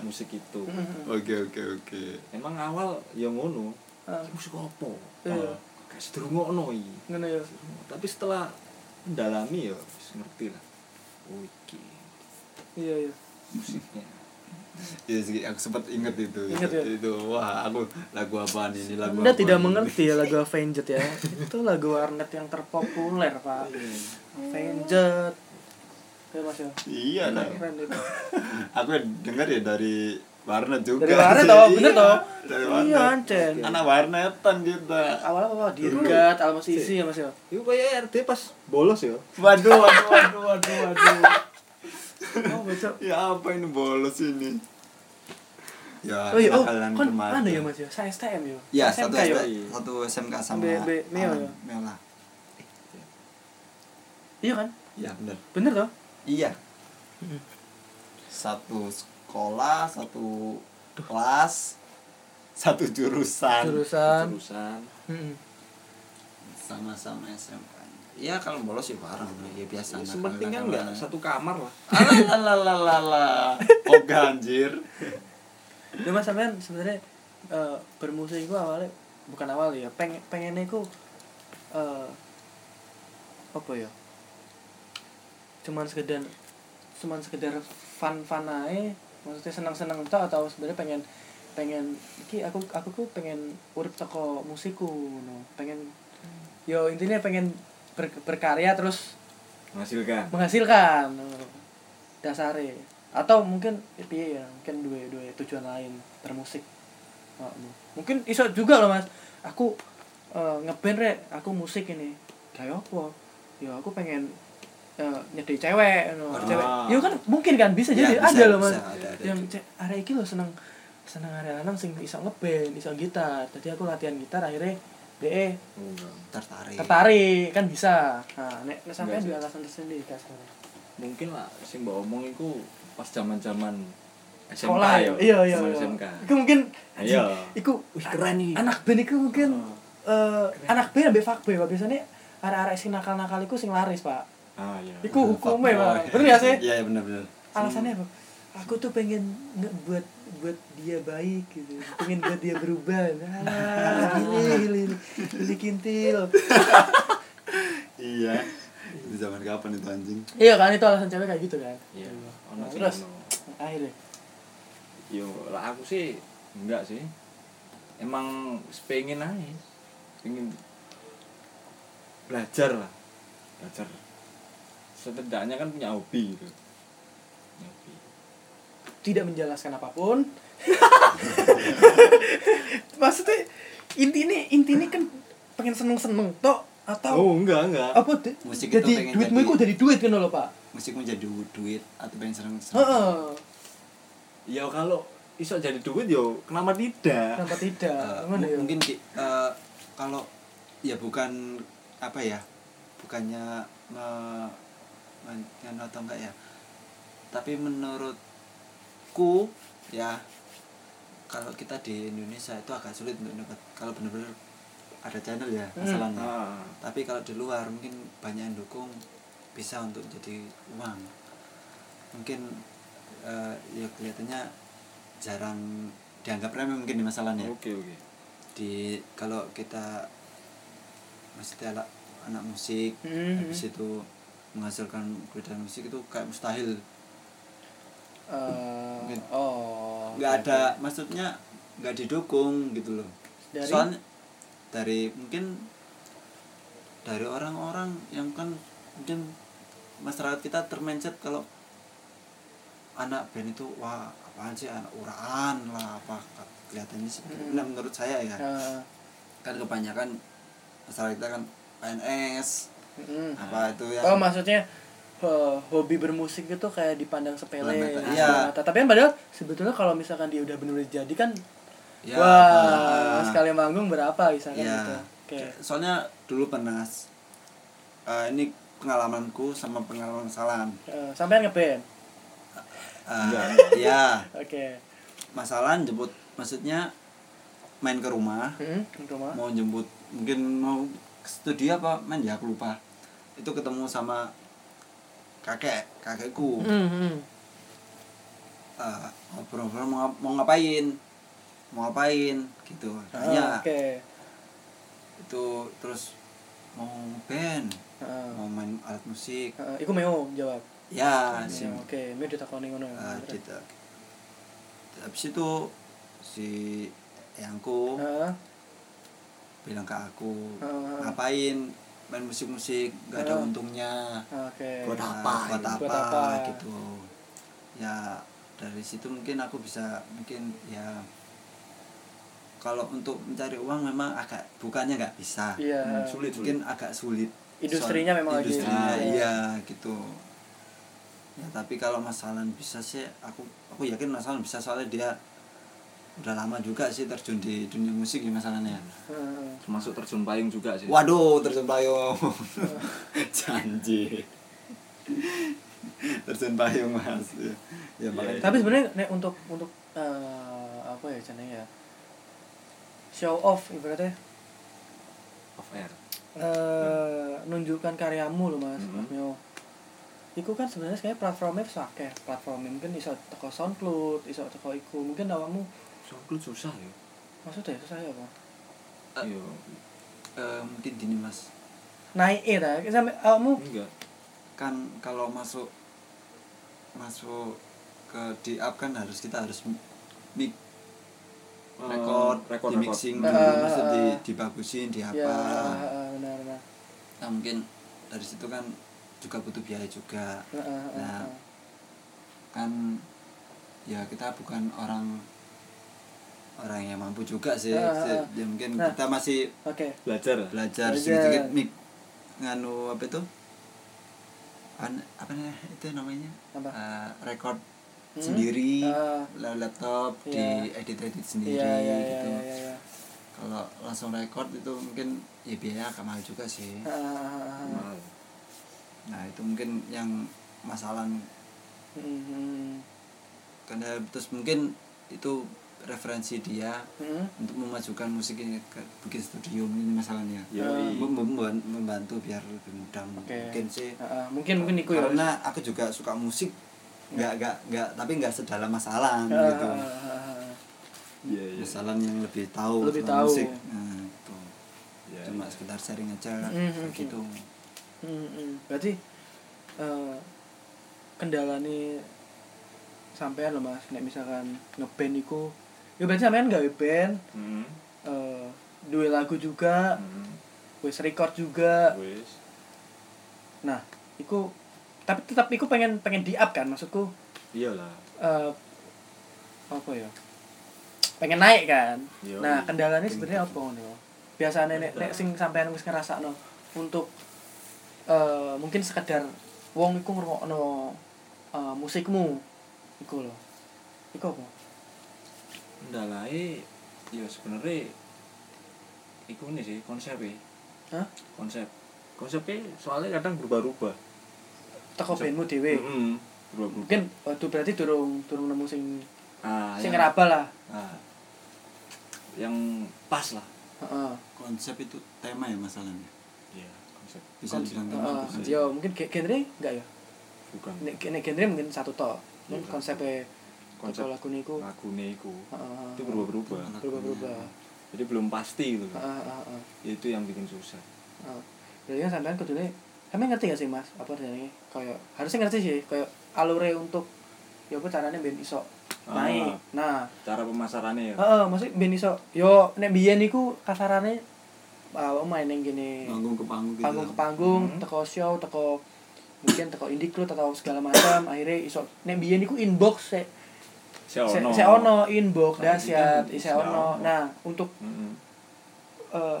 [0.00, 0.62] musik itu.
[1.04, 3.76] oke oke oke Emang awal ya ngono.
[4.08, 4.88] Iki musik apa?
[5.22, 5.52] Iya.
[5.86, 6.94] Gak sedurungokno iki.
[7.06, 7.42] Ngono ya.
[7.86, 8.48] Tapi setelah
[9.06, 9.76] mendalami ya
[10.16, 10.62] ngerti lah.
[11.30, 11.80] Oh iki
[12.76, 13.12] Iya, iya.
[13.50, 14.04] musiknya.
[15.04, 16.40] Iya sih, aku sempat inget itu.
[16.48, 16.82] Ingat ya?
[16.86, 17.84] Itu wah, aku
[18.16, 19.64] lagu apaan ini lagu Anda apaan tidak ini?
[19.68, 21.02] mengerti ya lagu Avenged ya.
[21.44, 23.68] Itu lagu warnet yang terpopuler, Pak.
[24.40, 25.34] Avenged.
[26.30, 26.70] Ya Mas ya.
[26.86, 27.46] Iya lah.
[28.72, 31.04] Aku dengar ya dari warnet juga.
[31.04, 32.16] Dari warnet bener Iya, toh?
[32.48, 32.98] Dari Iya.
[33.12, 33.52] Ancen.
[33.62, 35.02] Anak warnetan kita.
[35.20, 35.66] Awalnya apa?
[35.72, 37.30] Dirgat, Almas isi ya Mas ya.
[37.48, 39.14] Iku kayak RT pas bolos ya.
[39.36, 41.18] Waduh, waduh, waduh, waduh, waduh.
[42.30, 42.62] Oh,
[43.00, 44.54] ya apa ini bolos ini?
[46.00, 48.58] Ya, Oh iya, oh, kan anu ya Mas ya, saya STM ya.
[48.72, 49.36] Ya, satu, SMK ya.
[49.36, 51.50] SMK, satu SMK sama B- B- Meo Alan, ya?
[51.68, 51.94] Mela.
[54.40, 54.68] Iya kan?
[54.96, 55.36] Iya, bener.
[55.52, 55.88] Bener toh?
[56.24, 56.50] Iya.
[58.32, 58.88] Satu
[59.30, 60.58] sekolah, satu
[60.98, 61.78] kelas,
[62.50, 63.62] satu jurusan.
[63.70, 64.26] Jurusan.
[64.34, 64.82] Terusan.
[65.06, 65.38] Mm-mm.
[66.58, 67.78] Sama-sama SMK.
[68.18, 70.02] Iya kalau bolos ya bareng ya biasa.
[70.02, 71.72] Yang penting kan enggak satu kamar lah.
[72.26, 73.54] Alalalala.
[73.86, 74.82] Oga anjir.
[75.94, 76.98] Ya Mas sampean sebenarnya
[77.54, 78.90] eh, bermusik itu awalnya
[79.30, 80.82] bukan awal ya, pengen pengennya itu
[81.70, 82.06] eh
[83.54, 83.86] apa ya?
[85.62, 86.18] Cuman sekedar
[86.98, 88.90] cuman sekedar fun fun aja
[89.22, 91.00] maksudnya senang senang toh atau sebenarnya pengen
[91.52, 91.84] pengen
[92.20, 94.86] iki aku aku tuh pengen urip toko musikku
[95.20, 95.42] no.
[95.54, 95.90] pengen
[96.64, 97.50] yo intinya pengen
[97.94, 99.18] ber- berkarya terus
[99.70, 100.30] Menghasilkan.
[100.30, 101.26] menghasilkan no.
[102.20, 102.74] dasare
[103.10, 106.62] atau mungkin eh, piye ya mungkin dua dua tujuan lain bermusik
[107.40, 107.72] Oh, no.
[107.96, 109.08] mungkin iso juga loh mas
[109.40, 109.72] aku
[110.32, 112.12] eh, ngeband rek aku musik ini
[112.52, 113.08] kayak apa
[113.58, 114.28] ya aku pengen
[115.02, 116.30] eh, nyedih cewek no.
[116.30, 116.46] Waduh.
[116.46, 119.22] cewek ya kan mungkin kan bisa Ya, jadi bisa, ada loh mas bisa, ada, ada.
[119.24, 119.38] yang
[119.78, 120.50] area iki lo seneng
[121.04, 124.76] seneng area lanang sing iso ngeband iso gitar jadi aku latihan gitar akhirnya
[125.18, 125.52] de
[126.30, 126.76] Tertarik.
[126.76, 129.38] tertarik kan bisa nah nek nek sampean Enggak di sih.
[129.38, 130.48] alasan tersendiri dasarnya
[130.96, 132.60] Mungkin lah sing mbak omong iku
[132.92, 133.72] pas zaman-zaman
[134.46, 135.12] SMK sekolah ya ya.
[135.18, 136.04] iya iya Zaman iya SMK.
[136.20, 136.58] itu mungkin
[136.96, 137.22] Iya.
[137.54, 138.52] iku Wih, keren nih.
[138.54, 139.76] anak band iku mungkin Oh.
[140.06, 141.68] eh anak band ambek fuckboy Pak.
[141.68, 142.00] biasanya
[142.40, 144.24] arek-arek sing nakal-nakal iku sing laris pak
[144.60, 144.92] Ah iya.
[145.00, 147.24] iku hukumnya Oh, pak bener gak sih Iya, iya benar benar.
[147.50, 148.04] alasannya apa
[148.52, 149.22] aku tuh pengen
[149.54, 150.04] nge- buat
[150.36, 154.82] buat dia baik gitu pengen buat dia berubah alah gini gini
[155.32, 156.28] gini kintil
[157.96, 158.36] Iya.
[158.90, 160.20] Itu zaman kapan itu anjing?
[160.34, 162.08] iya kan itu alasan cewek kayak gitu kan Iya.
[162.50, 163.06] Nah, terus
[163.56, 163.92] akhirnya
[165.08, 166.14] Yo, lah aku sih
[166.54, 167.02] enggak sih.
[167.96, 169.34] Emang pengen aja.
[170.20, 170.46] ingin
[172.24, 172.90] belajar lah
[173.56, 173.86] belajar
[175.00, 176.46] setidaknya kan punya hobi gitu.
[177.58, 177.92] Hobi.
[179.00, 180.22] tidak menjelaskan apa pun.
[183.00, 183.38] Maksudnya
[183.96, 185.02] intinya intinya kan
[185.56, 187.90] pengen seneng seneng tok atau oh enggak enggak.
[187.92, 190.48] Apa deh Musik itu jadi duitmu jadi- itu dari duit kan loh pak?
[190.70, 193.16] Musik menjadi duit atau pengen seneng Heeh.
[194.48, 195.02] ya kalau
[195.36, 197.40] iso jadi duit yo kenapa tidak?
[197.40, 198.04] Kenapa tidak?
[198.22, 198.56] Gimana mu- ya?
[198.60, 199.50] mungkin Ki, eh,
[199.96, 200.22] kalau
[200.80, 201.58] ya bukan
[201.98, 202.38] apa ya
[203.00, 204.52] bukannya men-
[205.24, 206.32] nganu atau enggak ya
[207.30, 209.46] tapi menurutku
[209.90, 210.18] ya
[211.26, 214.32] kalau kita di Indonesia itu agak sulit untuk dapat kalau benar-benar
[215.00, 215.80] ada channel ya Hmm.
[215.80, 216.60] masalahnya Ah.
[216.80, 218.90] tapi kalau di luar mungkin banyak yang dukung
[219.50, 220.42] bisa untuk jadi
[220.74, 220.98] uang
[222.12, 222.40] mungkin
[223.22, 224.40] eh, ya kelihatannya
[225.18, 225.60] jarang
[226.20, 227.94] dianggap remeh mungkin di masalahnya oke oke
[228.52, 230.04] di kalau kita
[231.32, 231.88] maksudnya anak,
[232.26, 233.38] anak musik Hmm.
[233.40, 234.02] habis itu
[234.52, 236.76] menghasilkan dari musik itu kayak mustahil
[238.30, 238.38] Eh,
[239.02, 239.18] Mungkin.
[239.34, 241.34] oh nggak oke, ada maksudnya
[241.76, 243.08] nggak didukung gitu loh
[243.50, 243.66] Dari?
[243.66, 243.98] soalnya
[244.70, 245.58] dari mungkin
[247.02, 248.54] dari orang-orang yang kan
[248.94, 249.34] mungkin
[249.98, 251.42] masyarakat kita termencet kalau
[252.94, 256.22] anak band itu wah apaan sih anak uraan lah apa
[256.70, 257.50] kelihatannya sih Hmm.
[257.50, 258.78] Nah, menurut saya ya Eh,
[259.42, 260.14] kan kebanyakan
[260.86, 261.42] masyarakat kita kan
[261.82, 262.70] PNS
[263.06, 263.32] mm.
[263.36, 264.00] apa itu ya?
[264.08, 264.64] Oh maksudnya
[265.20, 268.62] eh, hobi bermusik itu kayak dipandang sepele Sebelah mata, iya.
[268.64, 271.32] tapi kan padahal sebetulnya kalau misalkan dia udah benar jadi kan
[272.00, 274.72] Ya, wah ah, sekali manggung berapa misalkan ya.
[274.80, 274.96] gitu.
[275.28, 275.40] Oke.
[275.60, 276.80] Soalnya dulu pernah
[278.08, 278.48] eh, ini
[278.80, 281.84] pengalamanku sama pengalaman salam Eh, sampean ngeband?
[283.10, 283.30] Eh,
[283.84, 284.80] ya oke.
[285.36, 286.08] Masalah jemput
[286.40, 286.88] maksudnya
[287.84, 288.56] main ke rumah.
[288.56, 289.36] Hmm, ke rumah.
[289.36, 290.80] Mau jemput mungkin mau
[291.20, 292.80] ke studio apa main ya aku lupa
[293.40, 294.28] itu ketemu sama
[295.40, 296.60] kakek kakekku.
[296.60, 297.14] Hmm, hmm.
[299.36, 300.96] Ngobrol-ngobrol mau, mau ngapain?
[301.72, 302.36] Mau ngapain?
[302.64, 302.90] Gitu.
[303.12, 303.82] Ah, hanya oke.
[305.24, 305.44] Itu
[305.80, 306.16] terus
[306.76, 306.88] mau
[307.28, 307.68] band
[308.00, 309.52] Ah, mau main alat musik.
[309.60, 310.60] Ah, iku meo jawab.
[310.88, 312.16] Ya sih oke.
[312.16, 312.88] Meo ditakoni ngono.
[312.96, 313.56] Ah, gitu.
[315.00, 315.48] habis itu
[316.20, 316.50] si
[317.32, 318.32] eyangku Ah,
[319.64, 321.08] bilang ke aku Ah.
[321.08, 321.72] ngapain
[322.10, 323.42] main musik-musik gak ada Ah.
[323.42, 323.94] untungnya.
[324.28, 324.84] Oke.
[324.84, 326.22] Buat Nah, apa buat apa, Buat apa?
[326.46, 326.76] gitu.
[327.76, 328.18] Ya
[328.54, 331.00] dari situ mungkin aku bisa mungkin ya
[332.60, 335.56] kalau untuk mencari uang memang agak bukannya nggak bisa.
[335.56, 335.80] Iya.
[335.80, 337.30] Hmm, sulit mungkin agak sulit.
[337.58, 339.08] Industrinya Soal- memang lagi- industrinya iya.
[339.08, 339.34] iya
[339.64, 339.96] gitu.
[341.36, 343.40] Ya tapi kalau masalah bisa sih aku
[343.70, 345.08] aku yakin masalah bisa soalnya dia
[346.20, 348.76] udah lama juga sih terjun di dunia musik ya masalahnya.
[349.08, 349.56] Heeh.
[349.64, 350.84] termasuk terjun payung juga sih.
[350.84, 352.16] Waduh terjun payung.
[353.36, 354.20] Janji.
[356.28, 357.32] Terjun payung mas.
[357.40, 357.52] Ya,
[357.96, 358.40] ya makanya.
[358.44, 361.66] Tapi sebenarnya nek untuk untuk eh, apa ya caranya ya?
[363.16, 364.12] Show off ibaratnya.
[365.56, 365.90] Off air.
[366.36, 368.84] Eh nunjukkan karyamu loh mas.
[368.92, 369.40] Mas Mio
[370.38, 372.10] Iku kan sebenarnya kayak platformnya akeh.
[372.22, 375.02] Platformnya mungkin iso teko SoundCloud, iso teko iku.
[375.02, 375.66] Mungkin awakmu
[376.10, 376.90] SoundCloud susah ya
[377.40, 378.26] maksudnya susah ya apa?
[379.22, 379.40] iya
[380.30, 381.50] Eh, mungkin gini mas
[382.14, 383.90] Naik e ta, sampai awakmu enggak
[384.54, 385.66] kan kalau masuk
[386.92, 387.54] masuk
[388.06, 389.62] ke di up kan harus kita harus
[390.34, 390.50] mic
[391.80, 393.32] Eh, record, record, di mixing record.
[393.32, 396.60] dulu, Ah, maksud di dibagusin di apa ya heeh, benar benar.
[397.18, 397.56] nah mungkin
[398.06, 398.60] dari situ kan
[399.16, 401.24] juga butuh biaya juga Heeh, heeh, Nah.
[401.24, 401.38] heeh.
[402.52, 402.70] kan
[403.88, 405.24] ya kita bukan orang
[406.60, 407.76] orang yang mampu juga sih sih.
[407.76, 408.24] ah.
[408.30, 408.88] ya mungkin Nah.
[408.88, 409.92] kita masih Oke.
[410.02, 411.18] belajar belajar Belajar.
[411.18, 411.68] sedikit mik
[412.38, 413.20] nganu apa itu
[414.76, 416.68] An, apa namanya itu namanya Apa?
[416.68, 417.58] Eh, record
[418.10, 418.18] Hmm?
[418.18, 418.82] sendiri
[419.36, 420.34] lewat laptop Iya.
[420.34, 420.44] di
[420.74, 422.74] edit edit sendiri Iya iya iya gitu iya iya.
[423.32, 425.08] kalau langsung record itu mungkin
[425.42, 427.70] ya biaya agak mahal juga sih heeh.
[427.70, 427.94] Mahal.
[429.06, 430.10] nah itu mungkin yang
[430.62, 431.06] masalah
[431.92, 432.82] Mhm.
[433.64, 434.74] karena terus mungkin
[435.08, 435.46] itu
[435.82, 437.40] referensi dia Mhm.
[437.40, 440.94] untuk memajukan musik ini ke bikin studio ini masalahnya Yoi.
[440.94, 443.32] Mem- mem- membantu biar lebih mudah Oke.
[443.32, 445.04] mungkin sih Heeh, mungkin mungkin iku ya.
[445.04, 446.52] karena aku juga suka musik
[447.10, 450.48] nggak nggak nggak tapi nggak sedalam masalah Heeh, gitu heeh.
[451.26, 453.26] iya iya masalah yang lebih tahu Lebih tahu.
[453.26, 454.36] musik nah, itu
[455.10, 455.50] Iya, cuma iya.
[455.50, 456.92] sekedar sharing aja Mhm, kayak mhm.
[456.94, 457.20] gitu
[458.00, 458.96] Hmm, berarti
[459.76, 460.14] eh
[461.16, 462.00] kendala nih
[463.12, 465.52] sampean loh mas nek misalkan ngeband iku
[466.00, 467.64] ya berarti sampean gak band Hmm.
[468.08, 468.48] eh
[468.88, 470.00] duwe lagu juga.
[470.00, 470.32] Hmm.
[470.80, 471.92] wis record juga.
[472.00, 472.40] Wis.
[473.60, 473.84] nah
[474.16, 474.48] iku
[475.04, 477.12] tapi tetap iku pengen pengen di up kan maksudku?
[477.52, 477.92] Iyalah.
[478.16, 478.48] eh
[479.68, 480.08] apa ya?
[481.20, 482.00] Pengen naik kan?
[482.24, 482.40] Yo.
[482.40, 483.84] nah kendalanya sebenarnya apa nih
[484.40, 486.32] biasanya nek nek sing sampean wis ngerasakno
[486.72, 487.12] untuk
[488.08, 489.28] eh mungkin sekedar
[489.76, 490.96] wong iku ngrungokno
[491.52, 492.40] eh, musikmu
[493.04, 493.34] iku lho.
[494.16, 494.59] Iku apa
[495.88, 496.60] Ndalae
[497.10, 497.88] ya sebenarnya
[499.26, 500.36] iku nih sih konsepnya.
[500.90, 501.06] Hah?
[501.34, 501.64] Konsep.
[502.14, 503.94] Konsepnya soalnya kadang berubah-ubah.
[504.92, 505.24] teko Konsep.
[505.26, 505.74] bandmu dhewe.
[506.50, 506.76] Berubah-ubah.
[506.76, 508.82] mungkin waduh berarti durung durung nemu sing
[509.40, 510.98] ah, sing yang- ngeraba lah ah,
[512.34, 512.52] yang
[513.06, 513.46] pas lah.
[513.80, 516.04] heeh konsep itu tema ya masalahnya
[516.52, 517.22] Iya, konsep.
[517.38, 518.42] bisa dibilang tema bisa.
[518.44, 519.84] yo mungkin ge- genre enggak ya
[520.50, 523.22] Bukan nek nek genre mungkin satu tok mungkin konsepnya
[523.80, 525.32] konsep lagu niku lagune iku.
[525.50, 525.88] heeh.
[525.92, 526.62] Itu berubah-berubah.
[526.78, 527.40] berubah-berubah
[527.90, 528.86] Jadi belum pasti gitu.
[528.88, 529.00] kan.
[529.00, 529.62] heeh heeh heeh.
[529.90, 530.78] Itu yang bikin susah.
[531.24, 531.40] Oh.
[531.84, 532.66] Berarti kan sampean kudune
[533.08, 533.88] sampean ngerti gak sih Mas?
[533.94, 534.46] Apa artinya?
[534.68, 537.08] Kayak harusnya ngerti sih kayak alure untuk
[537.66, 538.62] ya apa caranya ben iso
[539.02, 539.26] Ah.
[539.26, 539.56] naik.
[539.72, 541.16] Nah, Cara pemasarannya ya.
[541.16, 544.20] heeh, maksud ben iso yo nek biyen niku kasarane
[544.92, 547.80] uh, main yang gini panggung ke panggung gitu panggung ke panggung, Hmm.
[547.80, 548.78] teko show, teko
[549.40, 553.24] mungkin teko indie club atau segala macam akhirnya iso nek biyen niku inbox se
[554.10, 554.50] Si se, ono.
[554.50, 556.66] se ono inbox Saiki dahsyat, kan se se ono.
[556.66, 556.86] ono.
[556.98, 557.70] Nah, untuk
[559.14, 559.40] eh,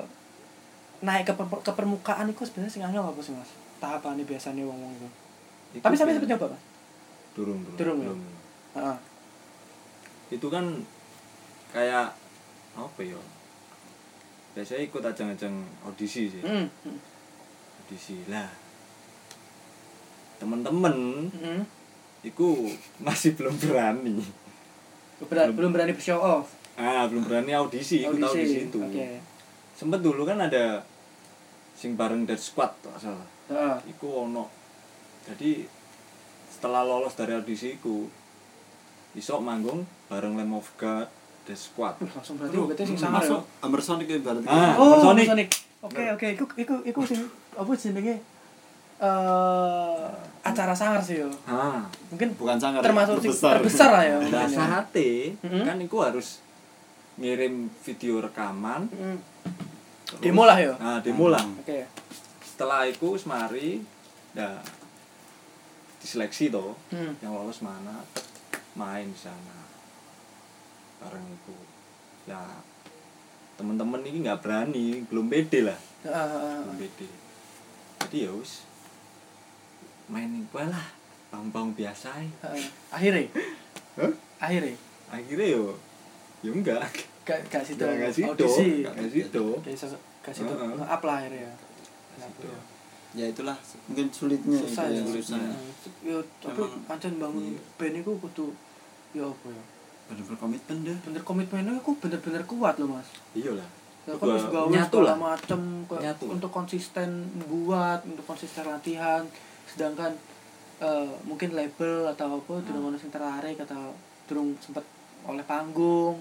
[1.00, 3.50] naik ke, per- ke permukaan itu sebenarnya sing angel apa sih mas
[3.80, 5.08] tahapannya biasanya wong wong itu
[5.72, 6.16] Iku tapi sampai ya.
[6.20, 6.62] sempet nyoba mas
[7.30, 7.78] Durung, durung.
[7.78, 8.12] Durung ya?
[8.76, 8.96] Heeh.
[10.30, 10.64] Itu kan
[11.70, 12.12] kayak
[12.76, 13.16] apa ya?
[14.52, 16.42] Biasanya ikut ajang-ajang audisi sih.
[16.42, 16.66] Hmm,
[17.80, 18.50] Audisi lah.
[20.36, 20.96] Temen-temen
[21.30, 21.62] hmm.
[22.26, 22.66] iku
[22.98, 24.18] masih belum berani.
[25.20, 28.78] Ber- Belum- belum berani show off Ah, belum berani audisi, ikut audisi itu.
[28.78, 29.06] oke
[29.70, 30.80] Sempet dulu kan ada
[31.72, 33.24] sing bareng Dead Squad tuh salah.
[33.46, 33.76] Heeh.
[33.90, 34.48] Iku ono.
[35.22, 35.64] Jadi
[36.46, 38.04] setelah lolos dari audisi iku
[39.12, 41.08] iso manggung bareng Lamb of God,
[41.42, 41.96] Dead Squad.
[41.98, 44.72] Uh, langsung berarti berarti sing sangar ya masuk Ambersonic ya berarti Ah.
[44.74, 45.26] oh Sonic.
[45.26, 45.48] Sonic
[45.80, 47.20] oke oke iku iku iku sing
[47.52, 48.16] apa jenenge
[49.00, 50.08] eh
[50.42, 53.58] acara sangar sih yo Ah, mungkin bukan sangar termasuk terbesar.
[53.58, 55.62] terbesar lah ya Nah, syaratnya Mm-mm.
[55.62, 56.40] kan iku harus
[57.14, 58.88] ngirim video rekaman.
[58.88, 59.18] Hmm.
[60.06, 61.38] terus- demo lah yo Nah, demo lah.
[61.38, 61.60] Hmm.
[61.60, 61.78] oke
[62.42, 63.80] Setelah iku semari
[64.30, 64.56] ya
[65.98, 67.12] diseleksi toh Hmm.
[67.18, 68.00] yang lolos mana
[68.72, 69.60] main di sana
[70.98, 71.56] bareng itu
[72.24, 72.40] ya
[73.54, 77.08] temen-temen ini nggak berani belum pede lah heeh, belum pede
[78.00, 78.64] jadi ya wis
[80.10, 80.86] main iku ae lah
[81.30, 82.10] bang-bang biasa.
[82.18, 82.66] Heeh.
[82.90, 83.24] akhirnya
[83.94, 84.12] Hah?
[84.42, 84.74] akhirnya
[85.06, 85.78] akhirnya yo
[86.42, 86.82] yo enggak.
[87.22, 87.78] Gak gak situ
[88.26, 88.82] audisi.
[88.82, 89.86] Nggak ngasih do Gak bisa
[90.26, 91.52] gak situ nge-up lah akhirnya ya.
[93.14, 93.26] Ya.
[93.30, 93.54] Itulah
[93.86, 94.98] mungkin sulitnya susah itu ya.
[94.98, 95.38] Yang sulitnya.
[95.38, 95.40] susah
[96.02, 97.60] yo tapi pancen bangun iya.
[97.78, 98.46] band iku kudu
[99.14, 99.62] ya apa ya?
[100.10, 100.98] Bener berkomitmen deh.
[101.06, 103.08] Bener komitmennya aku bener-bener kuat loh mas.
[103.38, 103.68] Iyalah.
[104.08, 105.18] Ya kan Gua harus gawe nyatu segala lah.
[105.36, 106.24] macem Nyatu.
[106.26, 106.34] lah.
[106.34, 107.08] untuk konsisten
[107.46, 109.22] buat untuk konsisten latihan
[109.70, 110.12] sedangkan
[110.78, 112.84] eh, mungkin label atau apa Hmm.
[112.84, 113.92] ono sing tertarik atau
[114.24, 114.80] durung sempet
[115.22, 116.16] oleh panggung.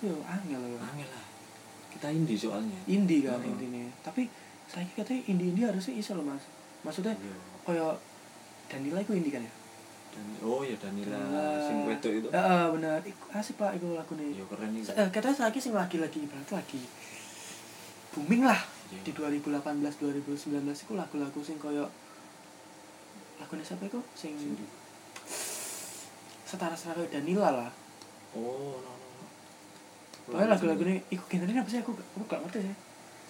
[0.00, 1.24] Yo angel loh angel lah.
[1.88, 2.78] Kita indie soalnya.
[2.86, 3.50] Indie kan Heeh.
[3.50, 3.86] intinya.
[4.02, 4.26] Tapi
[4.66, 6.42] saya katanya indie indie harusnya iso loh mas.
[6.80, 7.36] Maksudnya Iya.
[7.62, 7.94] kayak
[8.66, 9.52] Danila itu indie kan ya?
[10.10, 11.46] Dan, oh ya Danila Danila.
[11.62, 12.28] sing wedok itu.
[12.28, 12.98] Heeh, bener.
[13.04, 16.18] Iku asik pak itu lagu nih iya keren itu eh, katanya lagi sing lagi lagi
[16.24, 16.80] berarti lagi
[18.10, 18.58] booming lah.
[18.90, 19.06] Iya.
[19.06, 19.54] di 2018
[20.02, 21.86] 2019 itu lagu-lagu sing koyo
[23.40, 24.00] lagunya siapa itu?
[24.14, 24.32] Sing
[26.44, 27.70] setara-setara Danila lah.
[28.34, 29.24] Oh no no no.
[30.26, 31.80] Pokoknya lagu-lagu ini ikut genre apa sih?
[31.80, 32.76] Aku aku gak ngerti sih.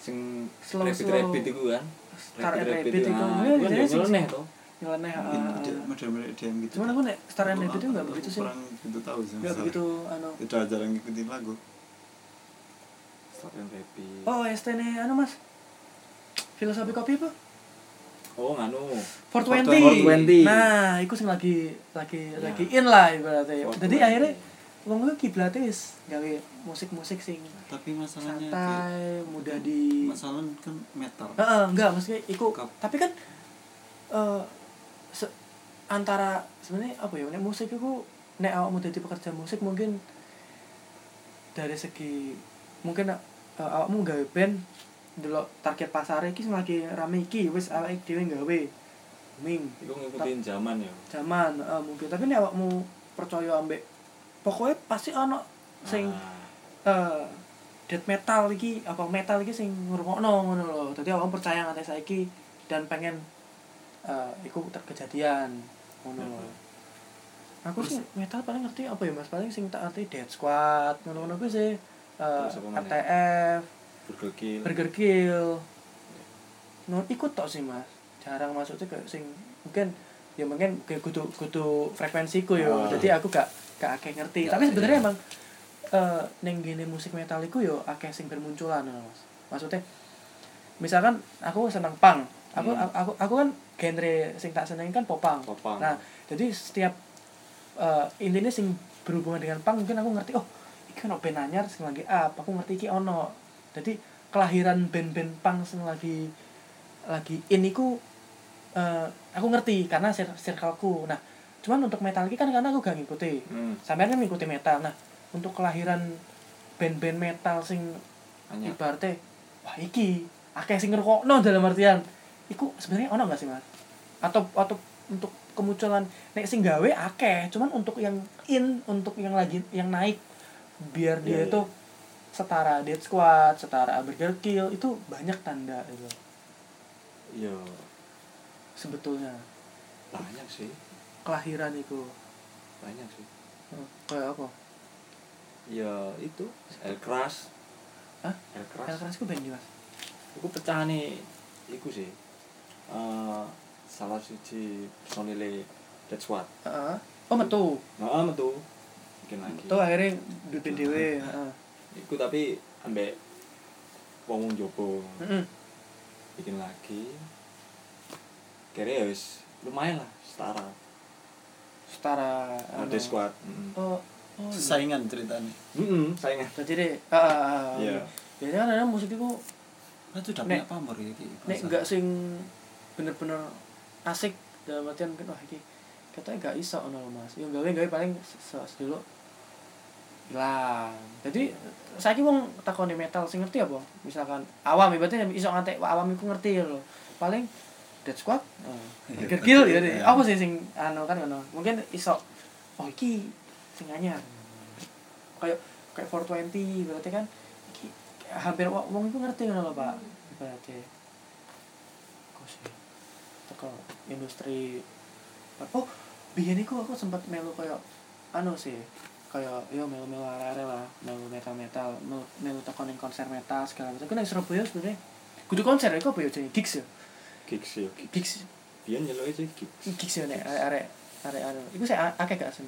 [0.01, 0.17] Sing
[0.59, 1.13] Slow, rabbit slow.
[1.13, 1.85] rabbit itu kan
[2.17, 4.45] Star Rabbit Rabbit itu ah, ya, itu kan jadi sing- nyeleneh toh.
[4.81, 5.41] Nyeleneh ah, mungkin
[5.77, 6.73] ah, model-model DM gitu.
[6.81, 8.41] Cuman aku nek Star Rabbit itu gak begitu sih.
[8.41, 10.29] Kurang begitu tahu sih gak begitu anu.
[10.41, 11.53] Tidak jarang ngikutin lagu.
[13.37, 13.85] Star Rabbit
[14.25, 15.37] oh ST nih anu mas?
[16.57, 17.29] Filosofi kopi apa
[18.33, 18.79] oh nganu
[19.29, 20.07] 420.
[20.07, 20.43] 420.
[20.43, 21.55] Nah, iku sing lagi
[21.91, 22.39] lagi Ya.
[22.41, 23.65] lagi in lah ibaratnya.
[23.65, 23.81] 420.
[23.81, 24.31] Jadi akhirnya
[24.81, 26.31] wong itu kiblatnya wis gawe
[26.63, 32.49] musik-musik sing tapi masalahnya kayak santai, mudah di masalah kan metal Heeh, enggak maksudnya iku
[32.49, 33.13] Kap- tapi kan
[34.09, 34.41] eh
[35.11, 35.29] se-
[35.85, 38.01] antara sebenarnya apa ya nek musik itu
[38.37, 40.01] nek awakmu dadi pekerja musik mungkin
[41.51, 42.33] dari segi
[42.81, 43.19] mungkin eh,
[43.61, 44.57] awakmu gawe band
[45.21, 48.59] delok target pasar iki sing lagi rame iki wis awake dhewe gawe
[49.41, 52.85] ming itu ngikutin zaman ya zaman eh, mungkin tapi nek awakmu
[53.17, 53.81] percaya ambek
[54.41, 55.41] pokoknya pasti ono
[55.85, 56.09] sing
[56.81, 57.23] Ah, eh
[57.85, 60.85] death metal iki apa metal iki sing ngrungokno ngono lho.
[60.95, 62.19] Dadi awakmu percaya nganti saiki
[62.71, 63.19] dan pengen
[64.07, 65.61] eh iku terkejadian
[66.07, 66.39] ngono lho.
[67.67, 69.29] Aku sih metal paling ngerti apa ya Mas?
[69.29, 71.71] Paling sing tak ngerti Dead Squad ngono-ngono kuwi sih.
[72.17, 72.79] Maneh?
[72.81, 73.61] RTF,
[74.11, 75.47] Burger Kill Burger Kill.
[77.07, 77.87] Ikut tok sih Mas.
[78.19, 79.23] Jarang masuknya kayak sing
[79.63, 79.95] mungkin
[80.35, 82.85] ya mungkin kayak kudu kudu frekuensiku yo.
[82.85, 82.87] Oh.
[82.91, 83.47] Jadi aku gak
[83.79, 84.47] gak akeh ngerti.
[84.47, 85.03] Gak Tapi sebenarnya ya.
[85.07, 85.15] emang
[85.91, 89.23] eh ning gini musik metal iku yo akeh sing bermunculan Mas.
[89.49, 89.81] Maksudnya
[90.83, 92.27] misalkan aku seneng punk.
[92.51, 92.91] Aku Hmm.
[92.91, 93.49] aku aku kan
[93.79, 95.39] genre sing tak seneng kan popang.
[95.41, 95.79] Popang.
[95.79, 95.95] Nah,
[96.27, 96.91] jadi setiap
[97.79, 98.75] eh intinya sing
[99.07, 100.45] berhubungan dengan punk mungkin aku ngerti oh
[100.91, 103.31] iki ono band anyar sing lagi up aku ngerti iki ono
[103.71, 103.95] jadi
[104.31, 106.31] kelahiran band-band punk sing lagi
[107.03, 107.99] lagi ini ku
[108.71, 111.03] eh aku ngerti karena cir- circleku.
[111.07, 111.19] Nah
[111.61, 113.43] cuman untuk metal iki kan karena aku gak ngikuti.
[113.51, 114.79] Hmm, sampean kan ngikuti metal.
[114.79, 114.93] Nah
[115.35, 115.99] untuk kelahiran
[116.79, 117.79] band-band metal sing
[118.47, 119.15] hanya ibaratnya
[119.63, 121.99] wah iki akeh sing ngrungokno dalam artian
[122.47, 123.63] iku sebenarnya ono gak sih mas?
[124.23, 124.75] Atau atau
[125.11, 128.15] untuk kemunculan nek sing gawe akeh cuman untuk yang
[128.47, 130.15] in untuk yang lagi yang naik
[130.95, 131.61] biar dia Iya, itu
[132.41, 136.09] setara Dead Squad setara Burger Kill itu banyak tanda itu.
[137.37, 137.61] Yo
[138.73, 139.37] sebetulnya.
[140.09, 140.73] Banyak sih.
[141.21, 142.01] Kelahiran itu.
[142.81, 143.25] Banyak sih.
[143.69, 144.47] Hmm, kayak apa?
[145.69, 146.49] Ya itu.
[146.81, 147.53] El Crash.
[148.25, 148.33] Hah?
[148.57, 149.65] El El Crash keras ku band mas
[150.41, 151.21] Iku pecah nih
[151.69, 152.09] iku sih.
[152.89, 153.43] Eh
[153.85, 155.61] salah siji personile
[156.09, 156.49] Dead Squad.
[156.65, 156.97] Heeh.
[157.29, 157.77] oh metu.
[158.01, 158.57] Nah metu.
[159.29, 159.61] Bikin lagi.
[159.61, 160.09] Metu akhirnya
[160.49, 161.60] bikin dewe heeh
[161.95, 163.15] iku tapi ambek
[164.29, 165.43] wong jopo Heeh.
[166.39, 167.11] bikin lagi.
[168.71, 170.67] Kira ya wis lumayan lah setara.
[171.91, 172.95] Setara sama anu.
[172.95, 173.99] Squad mm oh
[174.39, 174.59] oh iya.
[174.59, 175.53] saingan ceritanya.
[175.75, 176.47] -mm, saingan.
[176.55, 177.99] Jadi deh ah, ah, ah, Iya.
[178.39, 179.27] jadi kan ada musik itu
[180.11, 181.07] Nah, itu udah punya pamor ya
[181.47, 182.03] nek enggak sing
[182.99, 183.39] bener-bener
[184.03, 184.35] asik
[184.67, 185.55] dalam artian wah iki
[186.11, 187.39] katanya gak iso ono mas.
[187.39, 188.99] Yang gawe gawe paling se dulu
[190.31, 191.53] hilang jadi
[192.01, 193.77] saya wong takoni metal sing ngerti apa?
[194.01, 196.81] Misalkan awam berarti iso ngantek awam iku ngerti lho.
[197.21, 197.45] Paling
[198.01, 198.41] Dead Squad?
[198.65, 198.81] Oh,
[199.13, 200.01] Burger Kill ya deh.
[200.01, 201.45] apa sih sing anu kan ngono?
[201.53, 202.17] Mungkin iso
[202.81, 203.29] oh iki
[203.77, 204.17] sing anyar.
[205.37, 205.61] Kayak
[205.93, 207.25] kayak 420 berarti kan
[207.75, 207.93] iki
[208.33, 209.95] hampir wong itu ngerti ngono lho Pak
[210.41, 210.77] berarti
[212.33, 212.65] kok sih?
[213.53, 213.69] Teko
[214.09, 214.81] industri
[215.61, 215.85] oh
[216.33, 217.77] biyen iku aku sempat melu kayak
[218.33, 218.79] anu sih
[219.31, 223.63] kayak yo melu melu are lah melu metal metal melu melu teko ning konser metal
[223.63, 224.05] segala macam.
[224.11, 224.99] Kan ning Surabaya sebenarnya.
[225.47, 226.83] Kudu konser iku apa ya jenenge gigs ya?
[227.47, 228.11] Gigs ya gigs.
[228.11, 228.31] Gigs.
[228.83, 229.87] Biyen nyeluk aja gigs.
[229.95, 230.85] Gigs ya nek arek
[231.23, 232.67] arek anu iku saya akeh gak sih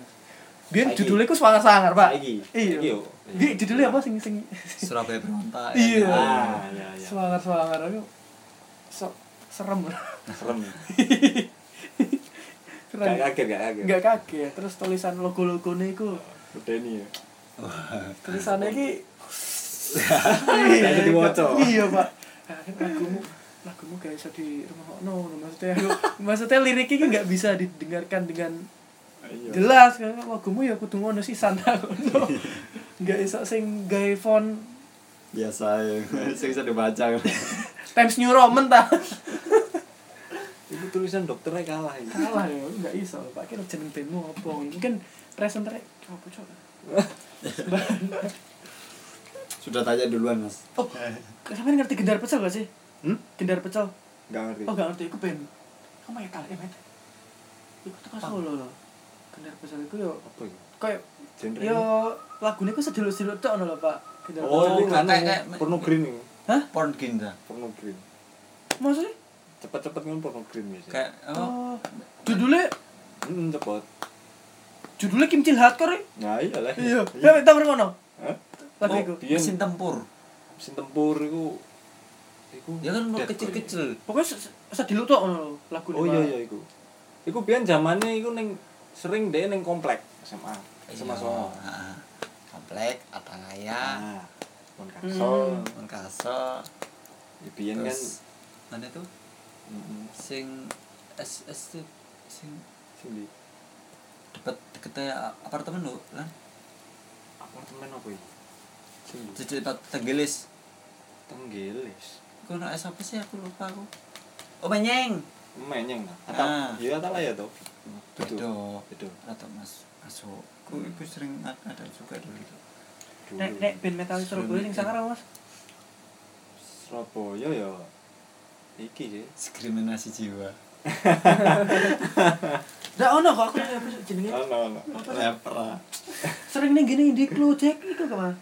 [0.74, 1.04] Saiki.
[1.04, 2.10] judulnya iku sangar-sangar Pak.
[2.18, 2.36] Saiki.
[2.56, 2.96] iya.
[3.36, 4.40] Bi, judulnya apa sing sing?
[4.64, 5.76] Surabaya berontak.
[5.76, 6.08] Iya.
[6.08, 8.02] ya ya semangar-semangar aku
[8.90, 9.12] so
[9.52, 9.86] serem.
[10.32, 10.58] Serem.
[12.94, 13.84] Keren gak kaget gak kaget.
[13.90, 15.98] Nggak kaget terus tulisan logo-logo nih
[16.62, 17.08] nih ya.
[18.22, 18.88] Tulisannya ki
[20.44, 21.44] Kayak diwaca.
[21.62, 22.08] iya pak.
[22.44, 23.20] Ah, kan lagumu
[23.64, 25.88] lagumu gak bisa di rumah no maksudnya aku
[26.20, 28.52] maksudnya liriknya ki nggak bisa didengarkan dengan
[29.24, 29.56] Iya.
[29.56, 29.96] jelas.
[29.98, 32.28] Kan lagumu ya kudu ngono sih sana ngono
[33.02, 34.60] nggak bisa sing gawe font.
[35.32, 35.98] Biasa ya.
[36.38, 37.06] Sing bisa dibaca.
[37.94, 38.86] Times New Roman ta.
[40.68, 42.62] Itu tulisan dokternya kalah ini kalah ya.
[42.82, 44.50] Nggak bisa pak kira jeneng bandmu apa?
[44.52, 44.94] Mungkin
[45.34, 46.54] presenter apa coba.
[49.64, 50.68] Sudah tanya duluan, Mas.
[50.76, 50.88] oh
[51.48, 52.66] sampean ngerti gendar pecel gak sih?
[53.02, 53.16] Hmm?
[53.36, 53.88] Gendar pecel?
[54.28, 54.64] Nggak ngerti.
[54.68, 55.04] Oh gak ngerti.
[55.08, 55.40] Aku band
[56.04, 56.82] kamu metal ya metal
[57.84, 58.72] Iku tekan Solo loh
[59.32, 61.00] gendar pecel itu yo apa ya kayak
[61.40, 61.80] genre yo
[62.38, 66.22] lagunya ku sedulur-sedulur tok ngono lho Pak gendar oh kan kayak- kayak- porno green ini.
[66.44, 66.62] Hah?
[66.76, 67.32] Porn Ginda.
[67.48, 67.96] porno green.
[68.84, 69.16] Maksudnya?
[69.64, 70.92] Cepet-cepet kan porno green biasanya.
[70.92, 71.40] Kayak apa?
[71.40, 71.76] oh.
[72.28, 72.68] Judulnya?
[73.24, 73.84] Hmm cepet
[75.04, 76.56] judulnya kimchi hardcore nah iya.
[76.58, 77.92] Lah iya ya tau ngono?
[78.18, 78.36] Hah?
[78.80, 79.14] lagu Oh, iku.
[79.22, 79.96] Mesin tempur.
[80.54, 81.60] mesin tempur itu
[82.52, 83.98] itu Ya kan kecil-kecil.
[84.04, 86.60] pokoknya se- se- sediluk tok ngono lho lagu oh iya iya itu
[87.24, 88.56] itu biyen zamannya itu neng
[88.94, 90.54] sering deh neng komplek SMA
[90.88, 91.94] SMA Iya, Songo heeh.
[92.48, 94.24] Komplek, Atangaya, nah
[94.76, 95.58] Mon Kasol.
[95.58, 95.66] Hmm.
[95.76, 96.62] Monkasel,
[97.40, 97.98] ya biyen kan
[98.70, 99.06] mana tuh?
[99.68, 100.70] mm, Sing
[101.16, 101.86] S S tuh
[102.28, 102.50] sing
[102.96, 103.26] sini
[104.34, 106.28] deket deketnya apartemen lu kan?
[107.40, 108.20] apartemen apa ya
[109.36, 109.62] Jadi
[109.92, 110.48] tenggelis.
[111.26, 112.08] tenggelis
[112.44, 113.82] Kau nak S apa sih aku lupa aku.
[114.60, 115.22] Oh menyeng.
[115.56, 116.70] menyeng lah atau Ah.
[116.76, 117.48] iya atau lah ya tuh
[118.14, 118.82] Bedo.
[118.84, 120.42] betul Atau mas masuk.
[120.64, 122.56] Aku itu sering ada juga dulu itu.
[123.34, 125.22] Nek nek band metal Surabaya sing sangar Mas
[126.60, 127.70] Surabaya ya
[128.76, 130.50] iki sih diskriminasi jiwa
[132.94, 134.80] Ndak ono kok aku apa sih jenenge ono ono
[135.10, 135.54] rapper
[136.46, 137.26] sering ning gini di
[137.58, 138.38] Jack itu kan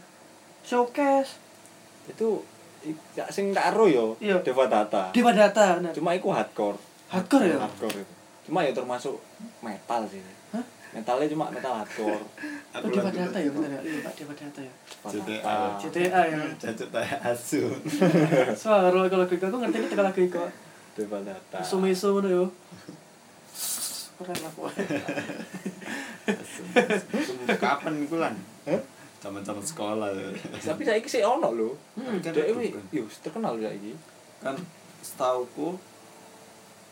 [0.68, 1.40] showcase
[2.12, 2.44] itu
[3.16, 4.44] gak sing tak ero yo Iya.
[4.44, 5.94] Dewa Data Dewa Data nah.
[5.96, 6.76] cuma iku hardcore
[7.08, 7.58] Hardcore ya?
[7.64, 8.14] hardcore itu
[8.50, 9.16] cuma ya termasuk
[9.64, 10.20] metal sih
[10.52, 10.66] Hah?
[10.92, 12.20] metalnya cuma metal hardcore
[12.72, 13.82] Oh, Dewa Data ya bener ya?
[13.84, 14.74] Iya, Pak Dewa Data ya.
[15.04, 15.56] GTA.
[15.76, 16.40] GTA ya.
[16.88, 17.68] Kayak asu
[18.64, 20.44] Suara kalau lagu aku ngerti ini tekan lagu Iko.
[20.96, 22.46] Dewa Data Isu-isu ngono yo.
[24.24, 24.86] Lah pokoknya.
[27.58, 28.82] kapan iku lan Hah?
[29.18, 30.10] zaman-zaman sekolah
[30.58, 32.86] tapi saiki sih ono lho Hmm, kan kan.
[32.90, 33.94] yo terkenal saiki
[34.40, 34.58] kan
[35.00, 35.78] setauku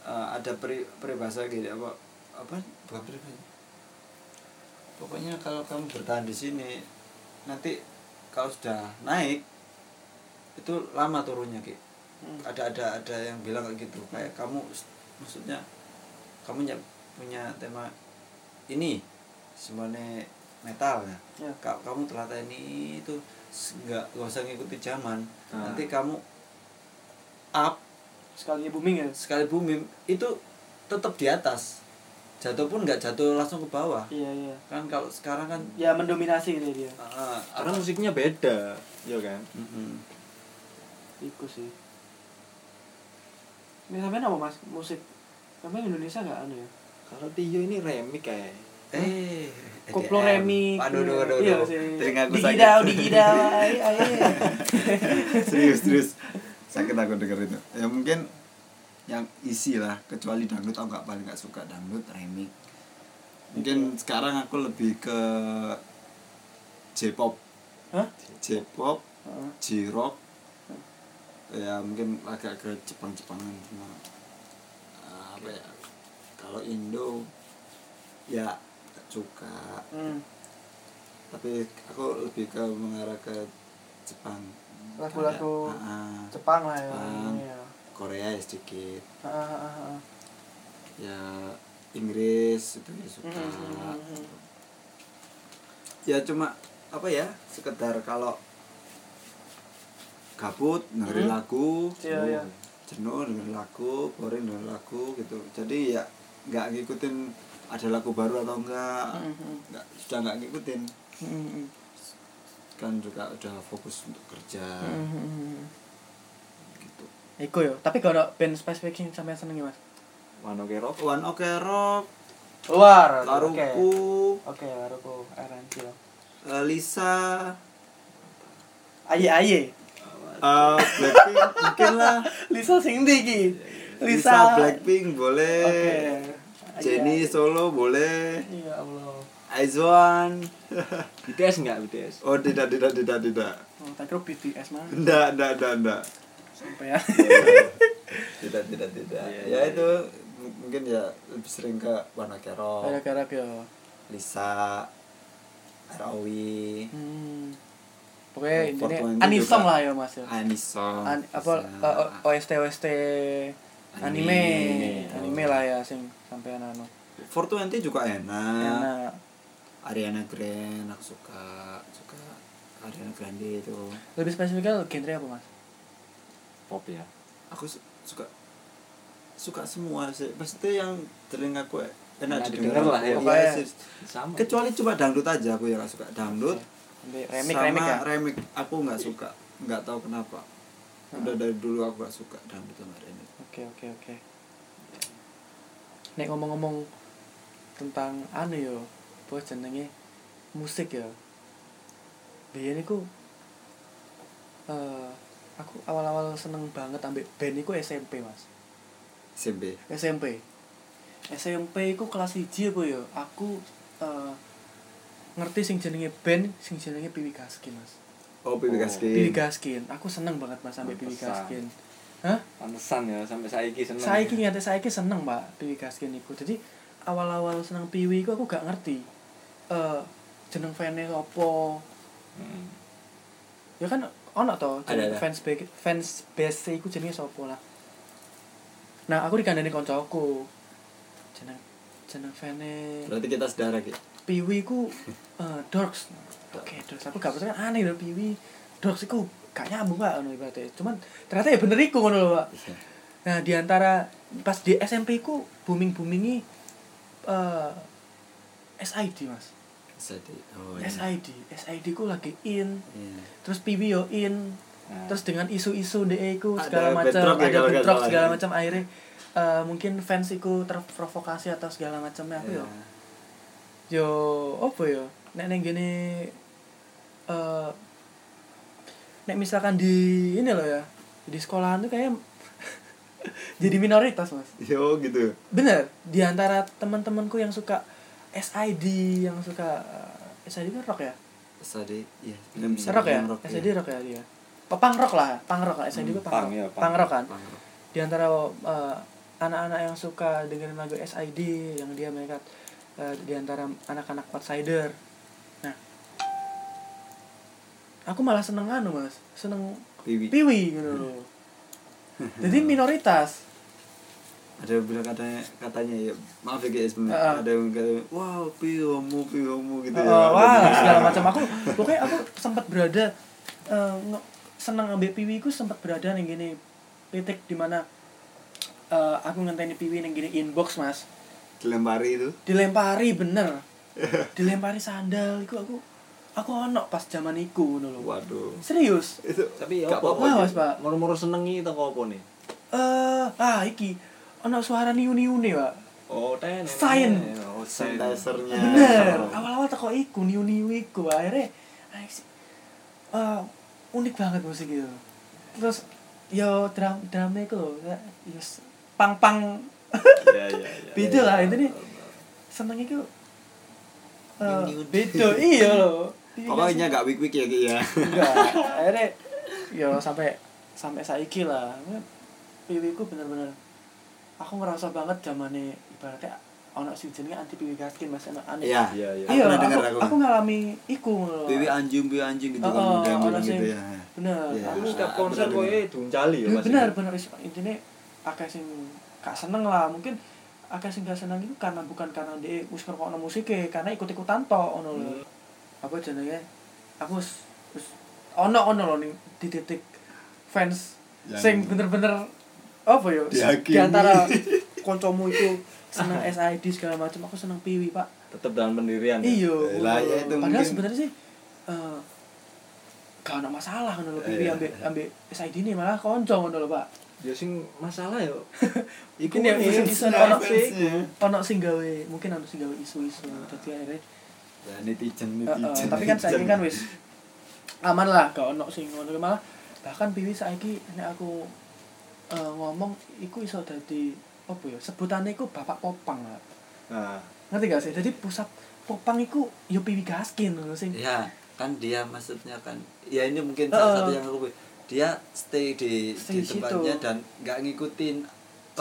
[0.04, 1.90] eh, ada peri peribahasa gitu apa
[2.36, 2.56] apa
[2.86, 3.42] bukan peribahasa
[4.98, 6.82] pokoknya kalau kamu bertahan di sini
[7.46, 7.82] nanti
[8.30, 9.42] kalau sudah naik
[10.56, 11.76] itu lama turunnya ki
[12.20, 12.36] Hmm.
[12.44, 14.60] ada ada ada yang bilang kayak gitu kayak kamu
[15.18, 15.56] maksudnya
[16.44, 16.76] kamu punya
[17.20, 17.92] punya tema
[18.68, 19.04] ini
[19.52, 20.24] semuanya
[20.62, 21.52] metal ya Ya.
[21.60, 22.60] Ka- kamu ternyata ini
[22.98, 23.16] itu
[23.82, 25.64] nggak nggak usah ngikuti zaman Ah.
[25.66, 26.16] nanti kamu
[27.52, 27.76] up
[28.34, 29.08] Sekali booming ya.
[29.10, 30.28] sekali booming itu
[30.88, 31.84] tetap di atas
[32.40, 34.56] jatuh pun nggak jatuh langsung ke bawah Iya, iya.
[34.66, 36.88] kan kalau sekarang kan Ya mendominasi gitu dia.
[36.98, 40.00] ah, karena musiknya beda ya kan Mm-mm.
[41.20, 41.68] Iku sih.
[43.90, 44.56] Ini sampean apa Mas?
[44.66, 45.04] Musik.
[45.60, 46.68] Sampean Indonesia enggak anu ya?
[47.10, 48.54] Kalau Tio ini remix kayak
[48.92, 49.50] eh
[49.90, 50.22] Koplo.
[50.22, 50.78] Remi.
[50.78, 51.66] aduh aduh aduh, Iya aduh.
[51.66, 51.98] sih.
[51.98, 53.36] telingaku sakit Digidau, digidau.
[55.44, 56.10] Serius serius
[56.70, 58.30] sakit aku denger itu ya mungkin
[59.06, 62.54] yang isi lah kecuali dangdut aku nggak paling nggak suka dangdut remix
[63.50, 65.20] mungkin sekarang aku lebih ke
[66.94, 67.34] J-pop
[67.90, 68.06] Hah?
[68.38, 69.02] J-pop.
[69.58, 70.14] J-rock
[71.50, 73.90] ya mungkin agak ke Jepang-Jepangan cuma
[75.02, 75.64] eh, apa ya
[76.50, 77.22] kalau Indo
[78.26, 78.58] ya
[79.06, 80.18] suka Hmm.
[81.30, 83.46] tapi aku lebih ke mengarah ke
[84.02, 84.42] Jepang
[84.98, 86.26] Lagu-lagu ah.
[86.28, 86.90] Jepang lah ya.
[86.90, 87.36] Jepang.
[87.38, 87.60] Iya.
[87.94, 89.94] Korea ya sedikit ah.
[90.98, 91.54] ya
[91.92, 94.26] Inggris itu ya suka Hmm, hmm, hmm, hmm.
[96.04, 96.58] ya cuma
[96.90, 98.34] apa ya sekedar kalau
[100.34, 101.34] gabut dengerin Hmm.
[101.36, 102.42] lagu Iya, iya.
[102.86, 106.04] jenuh dengerin lagu boring dengerin lagu gitu jadi ya
[106.50, 107.16] nggak ngikutin
[107.70, 109.56] ada lagu baru atau enggak Hmm, hmm.
[109.70, 110.82] nggak sudah nggak ngikutin
[111.20, 111.66] Hmm, hmm.
[112.76, 115.62] kan juga udah fokus untuk kerja Hmm, hmm, hmm.
[116.80, 117.06] gitu
[117.40, 119.78] Iku yo, tapi kalau band spesifik sing sampean senengi Mas.
[120.40, 122.06] Wano Kerok One Ok Rock
[122.68, 123.24] Luar.
[123.24, 125.96] Laruku Oke, Laruku RNC lah.
[126.50, 127.16] eh, Lisa
[129.06, 129.62] Aye aye.
[130.40, 132.18] eh, Blackpink mungkin lah
[132.54, 133.56] Lisa sing iki?
[134.00, 135.96] Lisa, Lisa Blackpink boleh Oke.
[136.80, 139.20] Jennie Solo boleh Ya Allah.
[139.50, 140.40] Aizwan
[141.26, 144.86] BTS enggak BTS oh tidak tidak tidak tidak Oh, tak kira BTS mah.
[144.86, 146.02] tidak tidak tidak tidak
[146.52, 147.00] Sampai ya.
[148.42, 149.88] tidak tidak tidak Iya, ya iya, itu
[150.60, 153.64] mungkin ya lebih sering ke Warna Kerok Gara-gara yo.
[154.10, 154.84] Lisa
[155.92, 157.50] Rawi Hmm.
[158.30, 160.26] Pokoknya Oh, ini 420 anisong lah ya Mas ya.
[160.28, 161.90] Anisong An apa bisa.
[161.98, 162.86] eh, OST OST
[163.98, 164.94] anime Anime.
[165.18, 166.86] anime lah ya sing sampean anu.
[167.26, 169.12] 420 juga enak Enak.
[169.82, 171.44] Ariana Grande aku suka
[171.90, 172.16] suka
[172.80, 173.76] Ariana Grande itu
[174.14, 175.46] Lebih spesifiknya genre apa Mas?
[176.66, 177.02] pop ya
[177.50, 178.24] aku su- suka
[179.36, 180.96] suka semua sih pasti yang
[181.28, 183.08] telingaku enak Enak didengar didengar lah ya.
[183.10, 183.68] Iya Pokoknya- sih.
[184.06, 186.60] sama kecuali cuma dangdut aja aku yang gak suka dangdut
[187.00, 187.98] Sampai remix sama remix ya.
[188.06, 190.40] remix aku nggak suka nggak tahu kenapa
[191.12, 191.42] udah Hmm.
[191.42, 194.14] dari dulu aku gak suka dangdut sama remix Oke oke oke.
[196.20, 196.84] Nek ngomong-ngomong
[197.80, 198.78] tentang anu yo,
[199.32, 199.88] apa jenenge
[200.52, 201.08] musik ya.
[202.52, 203.08] Biyen iku
[204.68, 205.08] eh
[205.56, 208.52] aku awal-awal seneng banget ambek band iku SMP, Mas.
[209.40, 210.44] SMP SMP.
[211.32, 213.00] SMP iku kelas 1 apa ya?
[213.16, 213.64] Aku
[214.04, 214.34] eh
[215.40, 217.96] ngerti sing jenenge band sing jenenge Piwi Gaskin, Mas.
[218.44, 219.84] oh Pipi Oh, Gaskin Piwi Gaskin.
[219.88, 221.16] Aku seneng banget Mas sampai Piwi.
[221.16, 221.64] Gaskin.
[222.20, 222.40] Hah?
[222.60, 226.36] pantesan ya sampai saiki seneng Saiki ngate saiki seneng, Pak, Piwi Gaskin iku.
[226.36, 226.60] Jadi
[227.08, 229.00] awal-awal seneng Piwi iku aku gak ngerti.
[229.72, 230.02] Eh
[230.52, 231.52] jeneng fans apa.
[232.36, 232.68] Hmm.
[233.80, 234.04] Ya kan
[234.36, 235.18] ono to Ada, jeneng ada.
[235.24, 237.60] fans base fans base iku jenenge sapa lah.
[239.08, 240.44] Nah, aku dikandani koncoku.
[241.34, 241.58] Jeneng
[242.10, 244.90] jeneng fans berarti kita saudara gitu Piwi ku
[245.38, 246.10] eh, Dorks
[246.58, 248.34] oke Dorks aku gak percaya aneh lho Piwi
[248.82, 250.96] Dorks iku gak nyambung pak ngono ibaratnya cuman
[251.26, 252.74] ternyata ya bener iku ngono lho pak Iya.
[253.20, 254.08] nah di antara
[254.42, 256.40] pas di SMP ku booming boomingi
[257.26, 257.72] eh
[258.80, 259.52] SID mas
[260.00, 260.88] Jadi, oh, iya.
[260.88, 263.20] SID SID ku lagi in Iya.
[263.42, 264.56] terus Piwi yo in
[264.90, 268.32] Nah, terus dengan isu-isu DE ku Ada segala macam bentrok ya ada bentrok segala ya.
[268.34, 268.84] macam akhirnya
[269.32, 272.64] eh, mungkin fans iku terprovokasi atau segala macamnya aku Iya.
[272.64, 272.66] yo
[273.92, 274.10] yo
[274.64, 275.90] apa yo nek neng gini
[277.28, 277.70] eh
[279.30, 279.94] nek misalkan di
[280.34, 280.82] ini loh ya
[281.30, 282.18] di sekolahan tuh kayak
[283.62, 285.38] jadi minoritas mas Yo gitu.
[285.54, 287.86] bener di antara teman-temanku yang suka
[288.34, 288.86] SID
[289.30, 291.14] yang suka eh, SID kan rock ya
[291.60, 292.40] Tadi, iya.
[292.56, 292.72] Hmm.
[292.74, 293.76] rock ya Rock, SID iya.
[293.78, 294.22] rock ya dia
[294.72, 296.58] oh, punk rock lah punk rock lah SID itu Hmm, punk, punk, rock.
[296.58, 296.82] ya, punk.
[296.82, 297.62] punk rock kan Punk rock.
[297.94, 298.26] di antara
[298.66, 298.96] eh,
[299.40, 301.40] anak-anak yang suka dengerin lagu SID
[301.78, 302.42] yang dia mereka
[302.98, 304.90] eh, di antara anak-anak outsider
[308.10, 309.22] aku malah seneng anu mas.
[309.34, 310.28] Seneng Piwi.
[310.28, 311.22] piwi gitu loh
[312.36, 313.48] jadi minoritas.
[314.60, 317.16] Ada yang bilang katanya katanya ya maaf ya guys Heeh.
[317.40, 320.28] ada yang kata wow pihomu pihomu gitu Oh, ya.
[320.30, 321.24] wah segala macam.
[321.26, 321.40] Aku
[321.74, 323.16] pokoknya aku sempat berada
[324.04, 324.26] nge-
[324.60, 326.48] seneng ambil piwi ku sempat berada nih gini
[327.08, 327.88] titik di mana
[328.90, 331.08] eh, aku ngenteni piwi nih gini inbox mas.
[331.60, 332.30] Dilempari itu.
[332.44, 333.64] dilempari bener.
[334.34, 335.80] Dilempari sandal itu aku
[336.40, 338.56] aku ono pas zaman iku ngono lho Waduh.
[338.60, 340.40] serius Itu tapi Gak apa?
[340.40, 340.80] Mas, Pak.
[340.80, 342.22] Moro-moro senengi teko apa nih?
[342.70, 343.98] eh ah iki
[344.40, 345.74] ono suara niu niu nih pak
[346.08, 346.66] Oh, ten.
[346.66, 347.22] Sign.
[347.48, 347.94] Oh, sign.
[347.96, 348.58] sanitizer-nya.
[348.58, 351.50] bener awal awal teko iku niu niu iku akhirnya
[353.12, 353.40] eh,
[353.92, 354.86] unik banget musik itu
[355.52, 355.82] terus
[356.30, 358.62] yo drum drumnya itu loh ya yes,
[358.96, 359.58] pang pang
[360.30, 360.92] Iya, iya, iya.
[360.98, 361.72] beda lah itu nih
[362.48, 363.02] seneng itu
[364.38, 364.86] eh, Niu-niu.
[364.88, 366.14] beda iya loh
[366.46, 367.78] Pokoknya gak wik-wik ya Ki ya.
[367.78, 368.32] enggak
[368.78, 369.08] akhirnya
[369.72, 370.34] yo sampai
[370.74, 371.74] sampai saiki lah
[372.66, 373.50] piwiku bener-bener
[374.36, 376.38] aku ngerasa banget zamannya ibaratnya
[376.72, 378.84] ono sing jenenge anti piwi gaskin mas enak aneh Iya.
[378.94, 379.26] Iya, iya.
[379.26, 380.16] Aku iya aku, dengar aku, aku.
[380.16, 381.46] ngalami iku loh.
[381.46, 382.72] Piwi anjing, piwi anjing gitu Oh,
[383.02, 383.82] kan oh, ono gitu ya.
[384.12, 384.68] bener Iya.
[384.70, 386.64] aku Aku setiap konser kowe duncali ya, Mas.
[386.64, 387.74] bener bener is- intinya
[388.24, 388.64] akeh sing
[389.20, 390.16] gak seneng lah mungkin
[390.68, 394.70] akeh sing gak seneng itu karena bukan karena dia wis ngrungokno musike karena ikut-ikutan tok
[394.76, 395.26] ngono lho Hmm.
[395.80, 396.40] Apa jenenge
[396.98, 397.86] aku wis wis
[398.34, 399.80] ono ono lho ning di titik
[400.46, 402.26] fans Yang- sing bener-bener
[402.84, 403.24] apa ya
[403.60, 404.26] di antara
[404.86, 405.60] koncomu itu
[405.90, 409.18] seneng SID segala macam aku seneng piwi pak Tetap dalam pendirian.
[409.20, 409.26] ya?
[409.26, 411.10] iya Lah, ya itu padahal mungkin- sebenarnya sih
[411.68, 411.98] eh
[413.22, 414.54] gak ada masalah ngono lho piwi Iya.
[414.54, 416.88] ambek ambek SID ini malah konco ngono lho pak
[417.20, 418.48] Ya sing masalah yo.
[419.20, 421.04] Iku ya nih, isu-isu nah, ono fansnya.
[421.20, 424.00] ono sing gawe mungkin ono sing gawe isu-isu dadi akhirnya
[424.68, 425.88] Ya netizen netizen.
[425.88, 426.84] tapi kan saiki kan wis
[427.80, 429.40] aman lah gak ono sing ngono malah
[429.80, 431.48] bahkan piwi saiki nek aku
[432.36, 432.92] eh, ngomong
[433.24, 434.12] iku iso dadi
[434.50, 436.42] apa ya sebutannya iku bapak popang lah.
[436.90, 437.22] Nah,
[437.54, 437.94] ngerti gak sih?
[437.94, 438.50] Jadi pusat
[438.90, 440.92] popang iku yo piwi gaskin ngono sing.
[440.92, 442.76] Ya, kan dia maksudnya kan
[443.08, 444.50] ya ini mungkin salah satu yang aku
[444.90, 447.04] dia stay di Stay di di tempatnya situ.
[447.06, 448.16] dan nggak ngikutin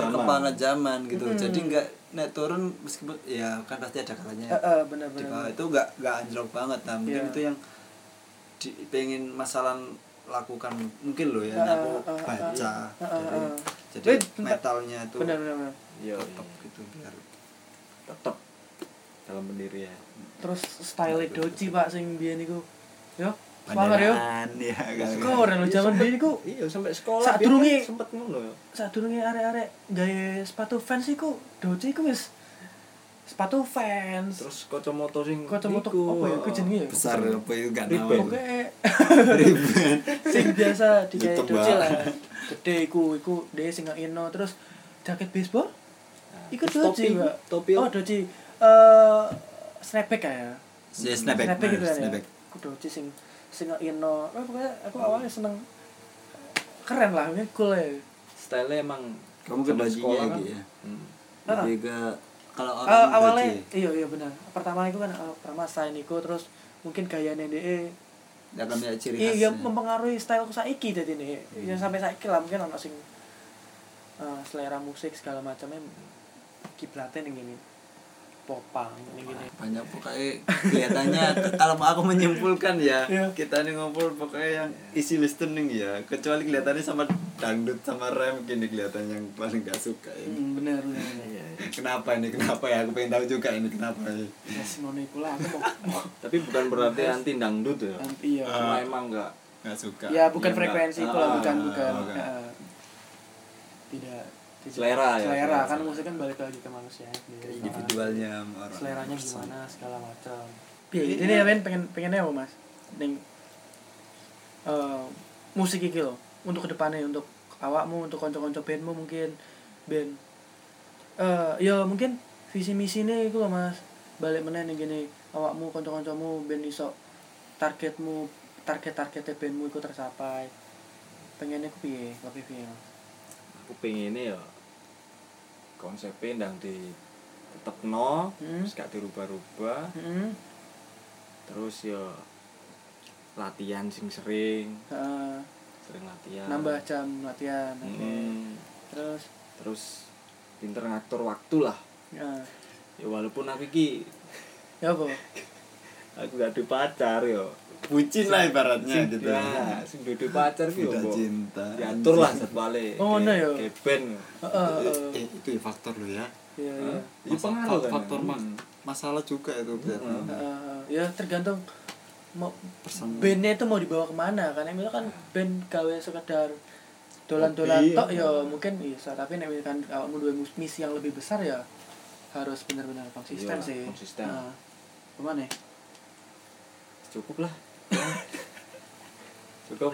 [0.01, 1.39] perkembangan zaman gitu Mm-mm.
[1.39, 5.63] jadi nggak naik turun meskipun ya kan pasti ada kalanya heeh di bener-bener bawah itu
[5.67, 7.31] nggak nggak anjlok banget nah mungkin Iya.
[7.31, 7.57] itu yang
[8.59, 9.77] di, pengen masalah
[10.25, 13.57] lakukan mungkin loh ya Heeh, aku baca heeh, dari heeh.
[13.91, 15.75] jadi Wait, metalnya itu bener bener bener.
[16.01, 17.15] yo tetap gitu biar
[18.05, 18.37] tetap
[19.25, 19.99] dalam pendirian.
[20.39, 22.65] terus style doji pak sing biyen iku
[23.17, 23.31] yo
[23.71, 27.25] Bandaran, ya kan Keren lho zaman iku Iya, sampai sekolah.
[27.25, 28.53] Saat biar durunge- kan sempet ngono yo.
[28.71, 32.33] sadurunge arek-arek gawe sepatu fans iku doji iku wis
[33.25, 37.87] sepatu fans Terus kacamata sing kacamata apa ya iku jenenge ya besar apa itu nggak
[37.87, 38.17] Ribbon.
[38.19, 38.49] tahu Oke,
[40.33, 41.91] sing biasa digawe doji lah.
[42.49, 44.57] Gede iku, iku dhewe sing ino terus
[45.03, 45.69] jaket baseball
[46.29, 47.35] Nah, iku terus doji, topi, Mbak.
[47.49, 48.19] topi Oh, doji.
[48.59, 49.25] Eh
[49.81, 50.53] snapback ya.
[50.99, 51.95] Ya, snapback, Snapback gitu ya.
[51.95, 52.25] snapback.
[52.49, 53.07] Aku doji sing
[53.49, 54.29] sing ino.
[54.33, 55.55] Eh, pokoknya aku awalnya seneng
[56.85, 57.85] keren lah, ini cool ya.
[58.33, 59.13] style emang
[59.45, 60.41] Kamu ke gitu kan.
[60.41, 60.61] ya?
[60.85, 61.05] Hmm.
[61.49, 61.65] Ah.
[61.65, 61.97] lebih ke
[62.53, 64.33] kalau Eh, orang awalnya doji, iya iya benar.
[64.53, 66.49] Pertama itu kan eh, pertama selain iku terus
[66.81, 67.91] mungkin gayanya DE
[68.57, 71.37] ya kan ya ciri iya khasnya yang mempengaruhi style aku saiki jadi nih
[71.69, 72.95] ya sampai saiki lah mungkin ono sing
[74.17, 75.77] eh, selera musik segala macamnya
[76.81, 77.55] kiblatnya nih gini
[78.49, 79.29] popang gini.
[79.55, 81.25] Banyak pokoknya kelihatannya.
[81.61, 83.29] Kalau aku menyimpulkan ya Iya.
[83.37, 86.01] kita nih ngumpul pokoknya yang isi listening ya.
[86.03, 87.05] Kecuali kelihatannya sama
[87.37, 90.27] dangdut sama rem gini kelihatan yang paling gak suka ya.
[90.27, 91.47] Hmm, benar benar benar.
[91.69, 92.29] kenapa ini?
[92.33, 92.77] Kenapa ya?
[92.83, 94.65] Aku pengen tahu juga ini kenapa ya ya
[95.15, 95.35] lah.
[95.37, 97.95] Aku mau, tapi bukan berarti anti dangdut ya?
[98.01, 100.07] Nanti ya cuma emang enggak nggak suka.
[100.09, 101.93] Ya bukan Ya, frekuensi Ah, bukan bukan bukan.
[102.17, 102.27] Ya.
[103.89, 104.25] tidak
[104.59, 105.59] tidak- Selera ya, selera.
[105.61, 105.87] kan selera.
[105.87, 107.53] musik kan balik lagi ke manusia sendiri.
[107.59, 110.43] individualnya orang seleranya gimana segala macam.
[110.89, 112.53] Piye, ini ya Ben pengen pengennya apa mas?
[112.97, 113.21] Ning
[114.65, 115.03] eh,
[115.53, 117.25] musik iki loh untuk ke depannya untuk
[117.59, 119.35] awakmu untuk konco-konco bandmu mungkin
[119.85, 120.13] band.
[121.19, 122.17] Eh ya mungkin
[122.49, 123.77] visi misi nih iku loh mas.
[124.17, 126.95] Balik meneh ning gini awakmu konco-koncomu band iso
[127.57, 128.27] targetmu
[128.65, 130.49] target targetnya bandmu iku tercapai.
[131.37, 132.19] Pengennya ku piye?
[132.19, 132.88] Lebih piye Mas?
[133.69, 134.41] Aku pengennya ya
[135.77, 136.89] konsepnya ndang di
[137.53, 138.65] tetep no Hmm.
[138.65, 139.93] terus gak dirubah-rubah.
[139.93, 140.33] Hmm,
[141.45, 142.01] terus ya
[143.37, 144.73] latihan sing sering.
[144.89, 145.37] Heeh.
[145.85, 146.49] sering latihan.
[146.49, 147.93] Nambah jam latihan oke.
[148.01, 148.57] Mm,
[148.89, 149.23] terus?
[149.61, 149.83] Terus
[150.57, 151.77] pinter ngatur waktu lah.
[152.09, 152.41] Ya.
[152.97, 154.09] Ya walaupun aku iki
[154.81, 155.05] ya apa
[156.19, 157.47] aku gak ada pacar yo.
[157.81, 159.31] Bucin lah ibaratnya Sing- gitu.
[159.31, 161.63] ya sing duwe pacar ki yo cinta.
[161.73, 163.49] Diatur lah jadwale Oh, ngono ya?
[163.55, 164.07] kayak band.
[164.43, 166.27] Heeh, eh, eh, itu ya faktor lo ya.
[166.59, 166.99] Iya, iya.
[167.25, 168.59] ya pengaruh fa- kan faktor mas Hmm.
[168.83, 170.27] masalah juga itu Hmm.
[170.27, 171.63] Heeh, ya tergantung
[172.35, 172.51] mau
[173.17, 174.51] bandnya itu mau dibawa ke mana.
[174.53, 176.51] Kan misalkan kan band gawe sekedar
[177.25, 178.43] dolan-dolan tok ya ya.
[178.43, 181.61] mungkin bisa tapi nek misalkan awakmu duwe mus- misi yang lebih besar ya
[182.31, 183.81] harus benar-benar konsisten Iya, sih.
[183.85, 184.25] konsisten.
[184.25, 184.51] nah,
[185.15, 185.51] gimana ya?
[187.15, 187.53] cukup lah
[189.69, 189.93] cukup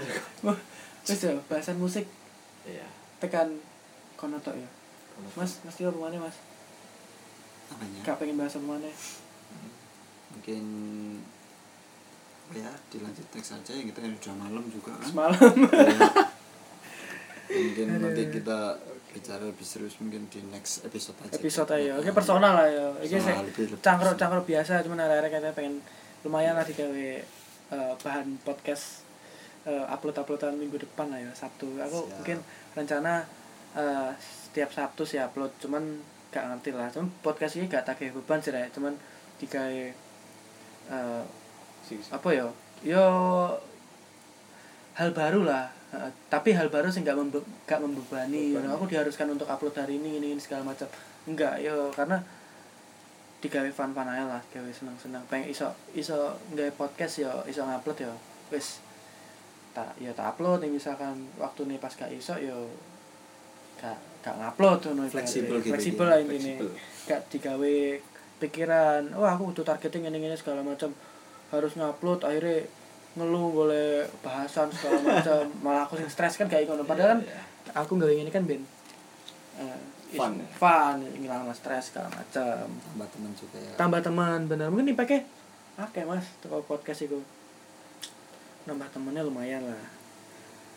[1.04, 2.08] wis ya bahasan musik.
[2.64, 2.86] Iya.
[3.20, 3.60] Tekan
[4.16, 4.68] kono tok ya
[5.36, 6.36] mas mas Tio ke mana mas?
[7.70, 8.00] Apanya?
[8.02, 8.90] Gak pengen bahas apa mana?
[10.34, 10.64] Mungkin
[12.44, 15.06] apa ya dilanjut teks saja yang kita udah malam juga kan?
[15.06, 15.54] Semalam.
[15.70, 16.00] Ya.
[17.54, 18.58] mungkin nanti kita
[19.14, 21.38] bicara lebih serius mungkin di next episode aja.
[21.38, 21.92] Episode aja.
[22.02, 22.86] Oke personal lah ya.
[22.98, 25.78] Lebih cangkruk cangkruk biasa cuman akhirnya kita pengen
[26.24, 27.08] lumayan lah digawe
[27.70, 29.04] eh, bahan podcast
[29.68, 31.68] eh, upload uploadan minggu depan lah ya sabtu.
[31.76, 32.16] Aku Siap.
[32.20, 32.38] mungkin
[32.72, 33.22] rencana
[33.76, 36.00] eh, setiap sabtu sih upload cuman
[36.32, 36.88] gak ngerti lah.
[36.88, 38.72] Cuman podcast ini gak tagih beban sih Rek.
[38.72, 38.96] cuman
[39.38, 39.84] digawe
[40.90, 41.22] eh,
[41.84, 42.48] Sing- apa ya?
[42.80, 43.04] Yo
[44.96, 45.68] hal baru lah.
[45.92, 48.56] Eh, tapi hal baru sih nggak membe gak membebani.
[48.56, 48.74] You know.
[48.80, 50.88] aku diharuskan untuk upload hari ini ini, ini segala macam.
[51.28, 52.20] Enggak yo karena
[53.44, 58.08] digawe fun aja lah gawe senang senang pengen iso iso nggak podcast yo iso ngupload
[58.08, 58.12] yo
[58.48, 58.80] wis.
[59.76, 62.70] Tak ya tak upload nih misalkan waktu nih pas gak iso yo
[63.82, 66.12] gak gak ngupload tuh Fleksibel gitu, fleksibel gitu.
[66.14, 66.54] lah intinya.
[66.62, 66.70] Fleksibel.
[67.04, 67.74] gak digawe
[68.40, 70.94] pikiran wah aku butuh targeting ini ini segala macam.
[71.52, 72.64] Harus ngupload akhirnya
[73.18, 75.42] ngeluh boleh bahasan segala macam.
[75.66, 76.86] Malah aku sing stres kan kayak ngono.
[76.88, 77.42] Padahal kan Iya.
[77.74, 78.62] aku nggak ini kan ben.
[79.58, 80.46] Is- Fun, ya?
[80.60, 83.72] fun ngilang stres segala macam tambah teman juga ya.
[83.80, 84.68] Tambah teman bener.
[84.68, 85.24] Mungkin dipakai
[85.80, 87.18] oke mas toko podcast itu.
[88.68, 89.84] Nambah temennya lumayan lah.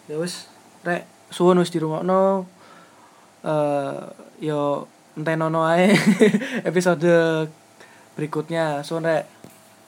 [0.07, 0.47] Ya wis.
[0.87, 2.47] Rek suwun wis dirungokno.
[3.43, 4.01] Eh
[4.47, 5.91] yo entenono ae.
[6.69, 7.45] Episode
[8.15, 8.81] berikutnya.
[8.81, 9.27] Suwun rek